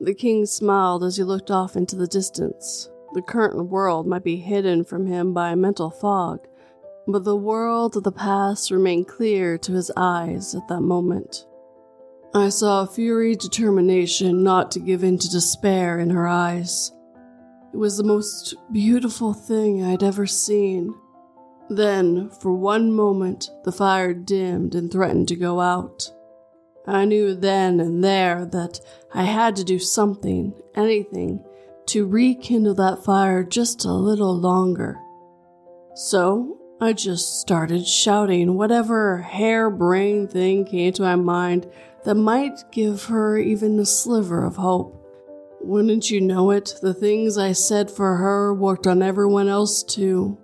The 0.00 0.14
king 0.14 0.46
smiled 0.46 1.04
as 1.04 1.18
he 1.18 1.24
looked 1.24 1.50
off 1.50 1.76
into 1.76 1.94
the 1.94 2.06
distance. 2.06 2.89
The 3.12 3.22
current 3.22 3.68
world 3.68 4.06
might 4.06 4.22
be 4.22 4.36
hidden 4.36 4.84
from 4.84 5.06
him 5.06 5.34
by 5.34 5.50
a 5.50 5.56
mental 5.56 5.90
fog, 5.90 6.46
but 7.08 7.24
the 7.24 7.36
world 7.36 7.96
of 7.96 8.04
the 8.04 8.12
past 8.12 8.70
remained 8.70 9.08
clear 9.08 9.58
to 9.58 9.72
his 9.72 9.90
eyes 9.96 10.54
at 10.54 10.68
that 10.68 10.82
moment. 10.82 11.44
I 12.32 12.50
saw 12.50 12.82
a 12.82 12.86
fury 12.86 13.34
determination 13.34 14.44
not 14.44 14.70
to 14.72 14.78
give 14.78 15.02
in 15.02 15.18
to 15.18 15.28
despair 15.28 15.98
in 15.98 16.10
her 16.10 16.28
eyes. 16.28 16.92
It 17.72 17.76
was 17.76 17.96
the 17.96 18.04
most 18.04 18.54
beautiful 18.72 19.32
thing 19.32 19.82
I'd 19.82 20.04
ever 20.04 20.26
seen. 20.26 20.94
Then, 21.68 22.30
for 22.30 22.52
one 22.52 22.92
moment, 22.92 23.50
the 23.64 23.72
fire 23.72 24.14
dimmed 24.14 24.76
and 24.76 24.90
threatened 24.90 25.26
to 25.28 25.36
go 25.36 25.60
out. 25.60 26.12
I 26.86 27.04
knew 27.04 27.34
then 27.34 27.80
and 27.80 28.02
there 28.02 28.44
that 28.46 28.80
I 29.12 29.24
had 29.24 29.56
to 29.56 29.64
do 29.64 29.80
something, 29.80 30.54
anything, 30.76 31.44
to 31.90 32.06
rekindle 32.06 32.74
that 32.74 33.04
fire 33.04 33.42
just 33.42 33.84
a 33.84 33.92
little 33.92 34.38
longer. 34.38 34.96
So 35.94 36.58
I 36.80 36.92
just 36.92 37.40
started 37.40 37.86
shouting 37.86 38.54
whatever 38.54 39.18
harebrained 39.18 40.30
thing 40.30 40.64
came 40.64 40.92
to 40.94 41.02
my 41.02 41.16
mind 41.16 41.70
that 42.04 42.14
might 42.14 42.70
give 42.70 43.04
her 43.06 43.36
even 43.36 43.78
a 43.78 43.84
sliver 43.84 44.44
of 44.44 44.56
hope. 44.56 44.96
Wouldn't 45.60 46.10
you 46.10 46.20
know 46.20 46.52
it, 46.52 46.74
the 46.80 46.94
things 46.94 47.36
I 47.36 47.52
said 47.52 47.90
for 47.90 48.16
her 48.16 48.54
worked 48.54 48.86
on 48.86 49.02
everyone 49.02 49.48
else 49.48 49.82
too. 49.82 50.38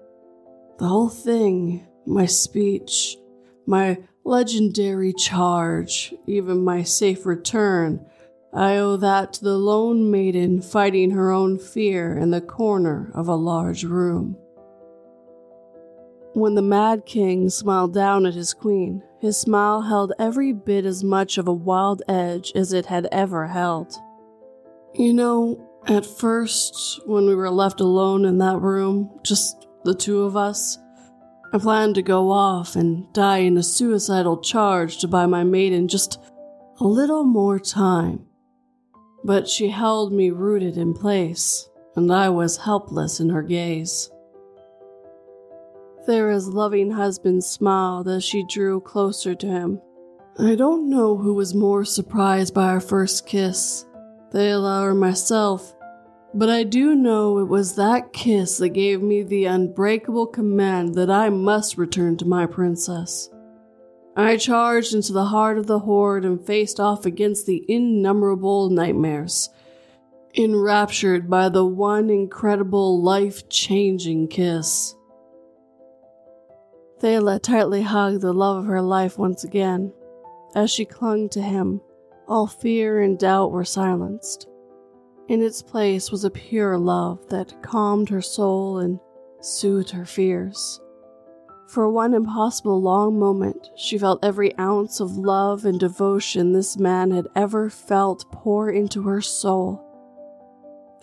The 0.79 0.89
whole 0.89 1.09
thing, 1.09 1.87
my 2.05 2.27
speech, 2.27 3.17
my 3.67 3.99
legendary 4.25 5.13
charge, 5.13 6.13
even 6.27 6.65
my 6.65 6.83
safe 6.83 7.25
return. 7.25 8.05
I 8.53 8.77
owe 8.77 8.97
that 8.97 9.35
to 9.35 9.45
the 9.45 9.59
lone 9.59 10.11
maiden 10.11 10.63
fighting 10.63 11.11
her 11.11 11.31
own 11.31 11.59
fear 11.59 12.17
in 12.17 12.31
the 12.31 12.41
corner 12.41 13.11
of 13.15 13.29
a 13.29 13.35
large 13.35 13.85
room. 13.85 14.37
When 16.33 16.55
the 16.55 16.63
Mad 16.63 17.07
King 17.07 17.49
smiled 17.49 17.95
down 17.95 18.27
at 18.27 18.35
his 18.35 18.53
queen, 18.55 19.03
his 19.21 19.39
smile 19.39 19.83
held 19.83 20.13
every 20.19 20.53
bit 20.53 20.85
as 20.85 21.03
much 21.03 21.39
of 21.39 21.49
a 21.49 21.53
wild 21.53 22.03
edge 22.09 22.53
as 22.55 22.73
it 22.73 22.87
had 22.87 23.09
ever 23.11 23.47
held. 23.47 23.95
You 24.95 25.13
know, 25.13 25.67
at 25.87 26.05
first, 26.05 27.01
when 27.07 27.27
we 27.27 27.35
were 27.35 27.51
left 27.51 27.81
alone 27.81 28.25
in 28.25 28.39
that 28.39 28.59
room, 28.59 29.19
just 29.23 29.67
the 29.85 29.95
two 29.95 30.23
of 30.25 30.37
us. 30.37 30.79
I 31.53 31.59
planned 31.59 31.95
to 31.95 32.03
go 32.03 32.31
off 32.31 32.77
and 32.77 33.11
die 33.13 33.39
in 33.39 33.57
a 33.57 33.63
suicidal 33.63 34.39
charge 34.39 34.99
to 34.99 35.09
buy 35.09 35.27
my 35.27 35.45
maiden 35.45 35.89
just 35.89 36.21
a 36.81 36.85
little 36.85 37.25
more 37.25 37.59
time. 37.59 38.27
But 39.27 39.49
she 39.49 39.71
held 39.71 40.13
me 40.13 40.31
rooted 40.31 40.79
in 40.79 40.95
place, 40.95 41.69
and 41.97 42.13
I 42.13 42.29
was 42.29 42.59
helpless 42.59 43.19
in 43.19 43.31
her 43.31 43.43
gaze. 43.43 44.09
Thera's 46.07 46.47
loving 46.47 46.93
husband 46.93 47.43
smiled 47.43 48.07
as 48.07 48.23
she 48.23 48.45
drew 48.45 48.81
closer 48.81 49.35
to 49.35 49.47
him. 49.49 49.81
I 50.39 50.55
don't 50.55 50.89
know 50.89 51.17
who 51.17 51.35
was 51.35 51.57
more 51.57 51.85
surprised 51.85 52.55
by 52.55 52.69
our 52.69 52.81
first 52.81 53.27
kiss, 53.27 53.85
Thera 54.33 54.83
or 54.83 54.95
myself, 54.95 55.75
but 56.33 56.49
I 56.49 56.63
do 56.63 56.95
know 56.95 57.41
it 57.41 57.49
was 57.49 57.75
that 57.75 58.13
kiss 58.13 58.59
that 58.59 58.69
gave 58.69 59.03
me 59.03 59.25
the 59.25 59.47
unbreakable 59.47 60.29
command 60.29 60.95
that 60.95 61.11
I 61.11 61.31
must 61.31 61.77
return 61.77 62.17
to 62.19 62.25
my 62.25 62.47
princess. 62.47 63.29
I 64.19 64.39
charged 64.39 64.95
into 64.95 65.13
the 65.13 65.27
heart 65.27 65.59
of 65.59 65.67
the 65.67 65.81
horde 65.81 66.25
and 66.25 66.41
faced 66.41 66.81
off 66.81 67.05
against 67.05 67.45
the 67.45 67.63
innumerable 67.69 68.71
nightmares, 68.71 69.51
enraptured 70.35 71.29
by 71.29 71.51
the 71.51 71.67
one 71.67 72.09
incredible 72.09 73.03
life 73.03 73.47
changing 73.51 74.29
kiss. 74.29 74.95
Thera 77.01 77.39
tightly 77.39 77.83
hugged 77.83 78.23
the 78.23 78.33
love 78.33 78.57
of 78.57 78.65
her 78.65 78.81
life 78.81 79.19
once 79.19 79.45
again. 79.45 79.93
As 80.55 80.71
she 80.71 80.87
clung 80.87 81.29
to 81.31 81.43
him, 81.43 81.83
all 82.27 82.47
fear 82.47 83.03
and 83.03 83.19
doubt 83.19 83.53
were 83.53 83.67
silenced. 83.67 84.49
In 85.29 85.43
its 85.43 85.61
place 85.61 86.11
was 86.11 86.25
a 86.25 86.31
pure 86.31 86.79
love 86.79 87.29
that 87.29 87.63
calmed 87.63 88.09
her 88.09 88.23
soul 88.23 88.79
and 88.79 88.99
soothed 89.43 89.91
her 89.91 90.07
fears. 90.07 90.81
For 91.67 91.91
one 91.91 92.15
impossible 92.15 92.81
long 92.81 93.19
moment, 93.19 93.71
she 93.77 93.99
felt 93.99 94.25
every 94.25 94.57
ounce 94.57 95.01
of 95.01 95.17
love 95.17 95.65
and 95.65 95.81
devotion 95.81 96.53
this 96.53 96.77
man 96.77 97.11
had 97.11 97.27
ever 97.35 97.69
felt 97.69 98.31
pour 98.31 98.71
into 98.71 99.03
her 99.03 99.21
soul. 99.21 99.83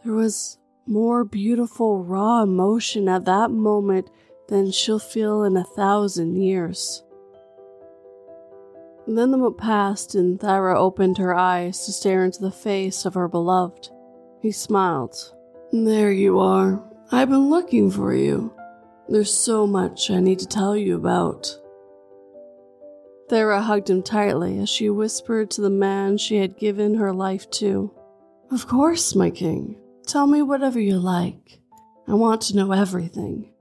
There 0.04 0.14
was 0.14 0.58
more 0.88 1.26
beautiful, 1.26 2.04
raw 2.04 2.44
emotion 2.44 3.10
at 3.10 3.26
that 3.26 3.52
moment 3.52 4.10
than 4.48 4.72
she'll 4.72 5.00
feel 5.00 5.44
in 5.44 5.58
a 5.58 5.64
thousand 5.64 6.36
years. 6.36 7.04
then 9.06 9.32
the 9.32 9.38
moment 9.38 9.58
passed, 9.58 10.16
and 10.16 10.40
Thera 10.40 10.78
opened 10.78 11.18
her 11.18 11.36
eyes 11.36 11.86
to 11.86 11.92
stare 11.92 12.24
into 12.24 12.40
the 12.40 12.52
face 12.52 13.06
of 13.06 13.16
her 13.16 13.28
beloved. 13.28 13.90
He 14.42 14.52
smiled. 14.52 15.34
There 15.74 16.12
you 16.12 16.40
are. 16.40 16.82
I've 17.12 17.30
been 17.30 17.50
looking 17.50 17.92
for 17.92 18.14
you. 18.14 18.54
There's 19.10 19.34
so 19.34 19.68
much 19.68 20.10
I 20.10 20.20
need 20.20 20.40
to 20.40 20.48
tell 20.48 20.76
you 20.78 20.96
about. 20.96 21.60
Thera 23.30 23.62
hugged 23.62 23.90
him 23.90 24.04
tightly 24.04 24.60
as 24.60 24.70
she 24.70 24.90
whispered 24.90 25.52
to 25.52 25.62
the 25.62 25.70
man 25.70 26.18
she 26.18 26.38
had 26.38 26.58
given 26.58 26.96
her 26.96 27.14
life 27.14 27.50
to. 27.52 27.92
Of 28.52 28.68
course, 28.68 29.16
my 29.16 29.30
king. 29.30 29.80
Tell 30.06 30.28
me 30.28 30.42
whatever 30.42 30.80
you 30.80 30.98
like. 30.98 31.60
I 32.08 32.14
want 32.14 32.42
to 32.44 32.56
know 32.56 32.72
everything. 32.72 33.54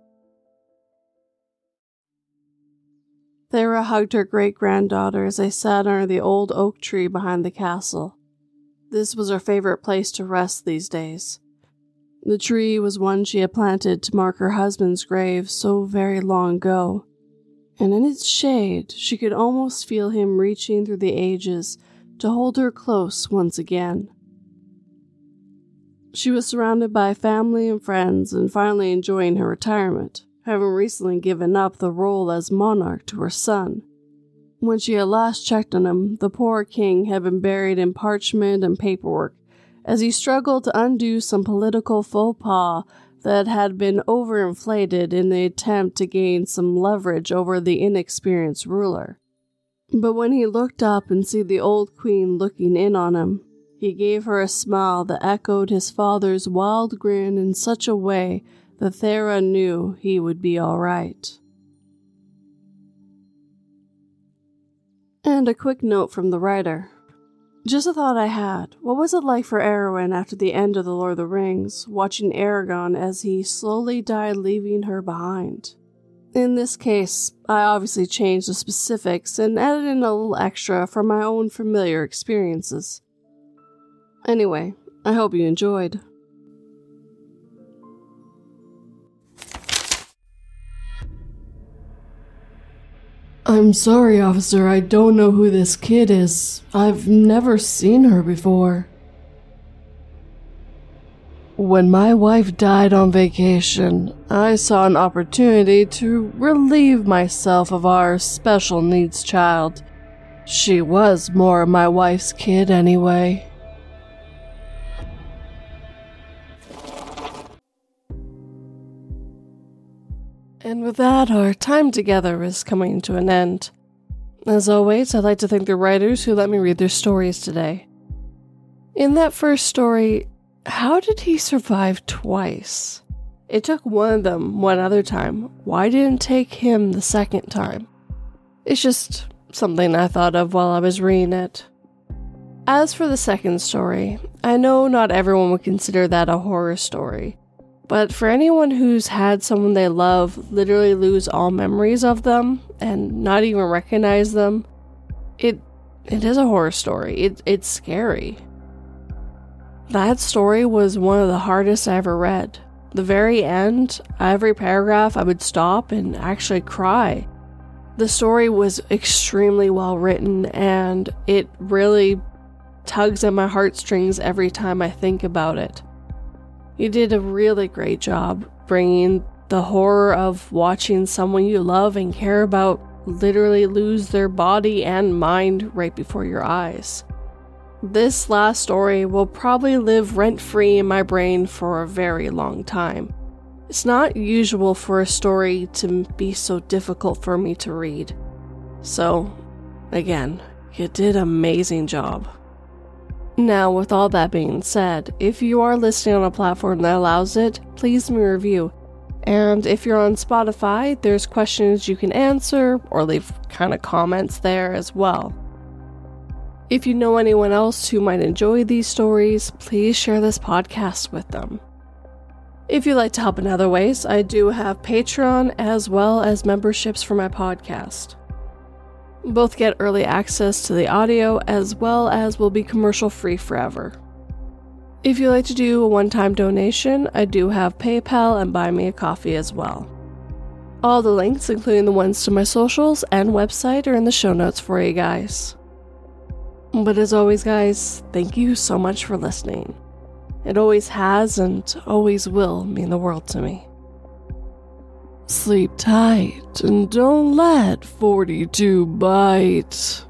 Thera 3.52 3.84
hugged 3.84 4.14
her 4.14 4.24
great 4.24 4.54
granddaughter 4.54 5.24
as 5.24 5.36
they 5.36 5.50
sat 5.50 5.86
under 5.86 6.06
the 6.06 6.20
old 6.20 6.52
oak 6.52 6.80
tree 6.80 7.06
behind 7.06 7.44
the 7.44 7.50
castle. 7.50 8.16
This 8.90 9.14
was 9.14 9.30
her 9.30 9.38
favorite 9.38 9.78
place 9.78 10.10
to 10.12 10.24
rest 10.24 10.64
these 10.64 10.88
days. 10.88 11.38
The 12.22 12.38
tree 12.38 12.78
was 12.78 12.98
one 12.98 13.24
she 13.24 13.38
had 13.38 13.52
planted 13.52 14.02
to 14.02 14.16
mark 14.16 14.38
her 14.38 14.50
husband's 14.50 15.04
grave 15.04 15.50
so 15.50 15.84
very 15.84 16.20
long 16.20 16.56
ago, 16.56 17.04
and 17.78 17.92
in 17.92 18.04
its 18.04 18.26
shade 18.26 18.92
she 18.92 19.16
could 19.16 19.32
almost 19.32 19.88
feel 19.88 20.10
him 20.10 20.38
reaching 20.38 20.86
through 20.86 20.98
the 20.98 21.12
ages 21.12 21.78
to 22.18 22.30
hold 22.30 22.56
her 22.56 22.70
close 22.70 23.30
once 23.30 23.58
again. 23.58 24.08
She 26.14 26.30
was 26.30 26.46
surrounded 26.46 26.92
by 26.92 27.14
family 27.14 27.68
and 27.68 27.82
friends 27.82 28.32
and 28.32 28.52
finally 28.52 28.92
enjoying 28.92 29.36
her 29.36 29.48
retirement 29.48 30.24
having 30.44 30.66
recently 30.66 31.20
given 31.20 31.56
up 31.56 31.76
the 31.76 31.90
role 31.90 32.30
as 32.30 32.50
monarch 32.50 33.06
to 33.06 33.20
her 33.20 33.30
son. 33.30 33.82
When 34.58 34.78
she 34.78 34.94
had 34.94 35.04
last 35.04 35.44
checked 35.44 35.74
on 35.74 35.86
him, 35.86 36.16
the 36.16 36.30
poor 36.30 36.64
king 36.64 37.06
had 37.06 37.22
been 37.22 37.40
buried 37.40 37.78
in 37.78 37.94
parchment 37.94 38.62
and 38.62 38.78
paperwork 38.78 39.34
as 39.84 40.00
he 40.00 40.10
struggled 40.10 40.64
to 40.64 40.78
undo 40.78 41.20
some 41.20 41.44
political 41.44 42.02
faux 42.02 42.40
pas 42.40 42.84
that 43.22 43.46
had 43.46 43.78
been 43.78 44.02
overinflated 44.08 45.12
in 45.12 45.28
the 45.28 45.44
attempt 45.44 45.96
to 45.96 46.06
gain 46.06 46.46
some 46.46 46.76
leverage 46.76 47.32
over 47.32 47.60
the 47.60 47.80
inexperienced 47.80 48.66
ruler. 48.66 49.18
But 49.92 50.14
when 50.14 50.32
he 50.32 50.46
looked 50.46 50.82
up 50.82 51.10
and 51.10 51.26
see 51.26 51.42
the 51.42 51.60
old 51.60 51.96
queen 51.96 52.38
looking 52.38 52.76
in 52.76 52.96
on 52.96 53.14
him, 53.14 53.44
he 53.78 53.92
gave 53.92 54.24
her 54.24 54.40
a 54.40 54.48
smile 54.48 55.04
that 55.06 55.24
echoed 55.24 55.70
his 55.70 55.90
father's 55.90 56.48
wild 56.48 56.98
grin 56.98 57.36
in 57.36 57.52
such 57.52 57.88
a 57.88 57.96
way 57.96 58.44
that 58.78 58.94
Thera 58.94 59.42
knew 59.42 59.96
he 60.00 60.18
would 60.18 60.40
be 60.40 60.58
all 60.58 60.78
right. 60.78 61.38
And 65.24 65.48
a 65.48 65.54
quick 65.54 65.82
note 65.82 66.12
from 66.12 66.30
the 66.30 66.40
writer. 66.40 66.90
Just 67.66 67.86
a 67.86 67.94
thought 67.94 68.16
I 68.16 68.26
had. 68.26 68.74
What 68.80 68.96
was 68.96 69.14
it 69.14 69.22
like 69.22 69.44
for 69.44 69.60
Arwen 69.60 70.12
after 70.12 70.34
the 70.34 70.52
end 70.52 70.76
of 70.76 70.84
The 70.84 70.94
Lord 70.94 71.12
of 71.12 71.16
the 71.18 71.26
Rings, 71.26 71.86
watching 71.86 72.32
Aragorn 72.32 72.98
as 72.98 73.22
he 73.22 73.44
slowly 73.44 74.02
died, 74.02 74.36
leaving 74.36 74.82
her 74.82 75.00
behind? 75.00 75.76
In 76.34 76.56
this 76.56 76.76
case, 76.76 77.32
I 77.48 77.62
obviously 77.62 78.06
changed 78.06 78.48
the 78.48 78.54
specifics 78.54 79.38
and 79.38 79.58
added 79.58 79.84
in 79.84 79.98
a 79.98 80.12
little 80.12 80.36
extra 80.36 80.86
from 80.88 81.06
my 81.06 81.22
own 81.22 81.50
familiar 81.50 82.02
experiences. 82.02 83.00
Anyway, 84.26 84.74
I 85.04 85.12
hope 85.12 85.34
you 85.34 85.46
enjoyed. 85.46 86.00
I'm 93.52 93.74
sorry, 93.74 94.18
officer, 94.18 94.66
I 94.66 94.80
don't 94.80 95.14
know 95.14 95.30
who 95.30 95.50
this 95.50 95.76
kid 95.76 96.10
is. 96.10 96.62
I've 96.72 97.06
never 97.06 97.58
seen 97.58 98.04
her 98.04 98.22
before. 98.22 98.88
When 101.58 101.90
my 101.90 102.14
wife 102.14 102.56
died 102.56 102.94
on 102.94 103.12
vacation, 103.12 104.16
I 104.30 104.54
saw 104.54 104.86
an 104.86 104.96
opportunity 104.96 105.84
to 105.84 106.32
relieve 106.34 107.06
myself 107.06 107.70
of 107.70 107.84
our 107.84 108.18
special 108.18 108.80
needs 108.80 109.22
child. 109.22 109.82
She 110.46 110.80
was 110.80 111.30
more 111.30 111.66
my 111.66 111.88
wife's 111.88 112.32
kid 112.32 112.70
anyway. 112.70 113.51
And 120.82 120.88
with 120.88 120.96
that, 120.96 121.30
our 121.30 121.54
time 121.54 121.92
together 121.92 122.42
is 122.42 122.64
coming 122.64 123.00
to 123.02 123.14
an 123.14 123.30
end. 123.30 123.70
As 124.48 124.68
always, 124.68 125.14
I'd 125.14 125.22
like 125.22 125.38
to 125.38 125.46
thank 125.46 125.66
the 125.66 125.76
writers 125.76 126.24
who 126.24 126.34
let 126.34 126.50
me 126.50 126.58
read 126.58 126.78
their 126.78 126.88
stories 126.88 127.40
today. 127.40 127.86
In 128.96 129.14
that 129.14 129.32
first 129.32 129.66
story, 129.66 130.26
how 130.66 130.98
did 130.98 131.20
he 131.20 131.38
survive 131.38 132.04
twice? 132.06 133.00
It 133.48 133.62
took 133.62 133.86
one 133.86 134.12
of 134.14 134.22
them 134.24 134.60
one 134.60 134.80
other 134.80 135.04
time. 135.04 135.42
Why 135.62 135.88
didn't 135.88 136.20
take 136.20 136.52
him 136.52 136.90
the 136.90 137.00
second 137.00 137.42
time? 137.42 137.86
It's 138.64 138.82
just 138.82 139.28
something 139.52 139.94
I 139.94 140.08
thought 140.08 140.34
of 140.34 140.52
while 140.52 140.70
I 140.70 140.80
was 140.80 141.00
reading 141.00 141.32
it. 141.32 141.64
As 142.66 142.92
for 142.92 143.06
the 143.06 143.16
second 143.16 143.60
story, 143.60 144.18
I 144.42 144.56
know 144.56 144.88
not 144.88 145.12
everyone 145.12 145.52
would 145.52 145.62
consider 145.62 146.08
that 146.08 146.28
a 146.28 146.38
horror 146.38 146.76
story, 146.76 147.38
but 147.92 148.10
for 148.10 148.26
anyone 148.26 148.70
who's 148.70 149.08
had 149.08 149.42
someone 149.42 149.74
they 149.74 149.86
love 149.86 150.50
literally 150.50 150.94
lose 150.94 151.28
all 151.28 151.50
memories 151.50 152.04
of 152.04 152.22
them 152.22 152.62
and 152.80 153.22
not 153.22 153.44
even 153.44 153.64
recognize 153.64 154.32
them, 154.32 154.64
it 155.38 155.60
it 156.06 156.24
is 156.24 156.38
a 156.38 156.46
horror 156.46 156.70
story. 156.70 157.18
It 157.18 157.42
it's 157.44 157.68
scary. 157.68 158.38
That 159.90 160.18
story 160.20 160.64
was 160.64 160.96
one 160.96 161.20
of 161.20 161.28
the 161.28 161.40
hardest 161.40 161.86
I 161.86 161.96
ever 161.96 162.16
read. 162.16 162.58
The 162.94 163.02
very 163.02 163.44
end, 163.44 164.00
every 164.18 164.54
paragraph 164.54 165.18
I 165.18 165.22
would 165.22 165.42
stop 165.42 165.92
and 165.92 166.16
actually 166.16 166.62
cry. 166.62 167.28
The 167.98 168.08
story 168.08 168.48
was 168.48 168.80
extremely 168.90 169.68
well 169.68 169.98
written 169.98 170.46
and 170.46 171.10
it 171.26 171.46
really 171.58 172.18
tugs 172.86 173.22
at 173.22 173.34
my 173.34 173.48
heartstrings 173.48 174.18
every 174.18 174.50
time 174.50 174.80
I 174.80 174.88
think 174.88 175.24
about 175.24 175.58
it. 175.58 175.82
You 176.82 176.88
did 176.88 177.12
a 177.12 177.20
really 177.20 177.68
great 177.68 178.00
job 178.00 178.50
bringing 178.66 179.24
the 179.50 179.62
horror 179.62 180.16
of 180.16 180.50
watching 180.50 181.06
someone 181.06 181.44
you 181.44 181.62
love 181.62 181.94
and 181.96 182.12
care 182.12 182.42
about 182.42 182.80
literally 183.06 183.66
lose 183.66 184.08
their 184.08 184.28
body 184.28 184.84
and 184.84 185.16
mind 185.16 185.70
right 185.76 185.94
before 185.94 186.24
your 186.24 186.42
eyes. 186.42 187.04
This 187.84 188.28
last 188.28 188.62
story 188.62 189.04
will 189.04 189.26
probably 189.26 189.78
live 189.78 190.16
rent 190.16 190.40
free 190.40 190.78
in 190.78 190.86
my 190.86 191.04
brain 191.04 191.46
for 191.46 191.82
a 191.82 191.88
very 191.88 192.30
long 192.30 192.64
time, 192.64 193.14
It's 193.68 193.84
not 193.84 194.16
usual 194.16 194.74
for 194.74 195.00
a 195.00 195.06
story 195.06 195.68
to 195.74 196.02
be 196.16 196.32
so 196.32 196.58
difficult 196.58 197.22
for 197.22 197.38
me 197.38 197.54
to 197.62 197.72
read. 197.72 198.12
So, 198.80 199.32
again, 199.92 200.42
you 200.74 200.88
did 200.88 201.14
amazing 201.14 201.86
job. 201.86 202.26
Now, 203.46 203.72
with 203.72 203.90
all 203.90 204.08
that 204.10 204.30
being 204.30 204.62
said, 204.62 205.12
if 205.18 205.42
you 205.42 205.62
are 205.62 205.76
listening 205.76 206.14
on 206.14 206.22
a 206.22 206.30
platform 206.30 206.78
that 206.82 206.94
allows 206.94 207.36
it, 207.36 207.58
please 207.74 208.08
leave 208.08 208.18
me 208.18 208.24
a 208.24 208.32
review. 208.34 208.72
And 209.24 209.66
if 209.66 209.84
you're 209.84 209.98
on 209.98 210.14
Spotify, 210.14 211.00
there's 211.02 211.26
questions 211.26 211.88
you 211.88 211.96
can 211.96 212.12
answer 212.12 212.80
or 212.90 213.04
leave 213.04 213.32
kind 213.48 213.74
of 213.74 213.82
comments 213.82 214.38
there 214.38 214.72
as 214.72 214.94
well. 214.94 215.34
If 216.70 216.86
you 216.86 216.94
know 216.94 217.16
anyone 217.16 217.50
else 217.50 217.88
who 217.88 218.00
might 218.00 218.20
enjoy 218.20 218.62
these 218.62 218.86
stories, 218.86 219.50
please 219.58 219.96
share 219.96 220.20
this 220.20 220.38
podcast 220.38 221.10
with 221.10 221.26
them. 221.28 221.60
If 222.68 222.86
you'd 222.86 222.94
like 222.94 223.12
to 223.14 223.22
help 223.22 223.40
in 223.40 223.48
other 223.48 223.68
ways, 223.68 224.06
I 224.06 224.22
do 224.22 224.50
have 224.50 224.82
Patreon 224.82 225.56
as 225.58 225.90
well 225.90 226.22
as 226.22 226.46
memberships 226.46 227.02
for 227.02 227.16
my 227.16 227.28
podcast. 227.28 228.14
Both 229.24 229.56
get 229.56 229.76
early 229.78 230.04
access 230.04 230.62
to 230.66 230.74
the 230.74 230.88
audio 230.88 231.38
as 231.46 231.76
well 231.76 232.08
as 232.08 232.38
will 232.38 232.50
be 232.50 232.64
commercial 232.64 233.08
free 233.08 233.36
forever. 233.36 233.92
If 235.04 235.18
you'd 235.18 235.30
like 235.30 235.46
to 235.46 235.54
do 235.54 235.82
a 235.82 235.88
one 235.88 236.10
time 236.10 236.34
donation, 236.34 237.08
I 237.14 237.24
do 237.24 237.48
have 237.48 237.78
PayPal 237.78 238.40
and 238.40 238.52
Buy 238.52 238.70
Me 238.70 238.88
a 238.88 238.92
Coffee 238.92 239.36
as 239.36 239.52
well. 239.52 239.88
All 240.82 241.02
the 241.02 241.12
links, 241.12 241.50
including 241.50 241.84
the 241.84 241.92
ones 241.92 242.24
to 242.24 242.30
my 242.32 242.42
socials 242.42 243.04
and 243.12 243.30
website, 243.30 243.86
are 243.86 243.94
in 243.94 244.04
the 244.04 244.10
show 244.10 244.32
notes 244.32 244.58
for 244.58 244.80
you 244.80 244.92
guys. 244.92 245.56
But 246.72 246.98
as 246.98 247.12
always, 247.12 247.44
guys, 247.44 248.02
thank 248.12 248.36
you 248.36 248.54
so 248.54 248.78
much 248.78 249.04
for 249.04 249.16
listening. 249.16 249.76
It 250.44 250.58
always 250.58 250.88
has 250.88 251.38
and 251.38 251.74
always 251.86 252.28
will 252.28 252.64
mean 252.64 252.90
the 252.90 252.98
world 252.98 253.28
to 253.28 253.40
me. 253.40 253.66
Sleep 255.32 255.70
tight 255.78 256.60
and 256.60 256.90
don't 256.90 257.34
let 257.34 257.82
42 257.86 258.84
bite. 258.84 260.04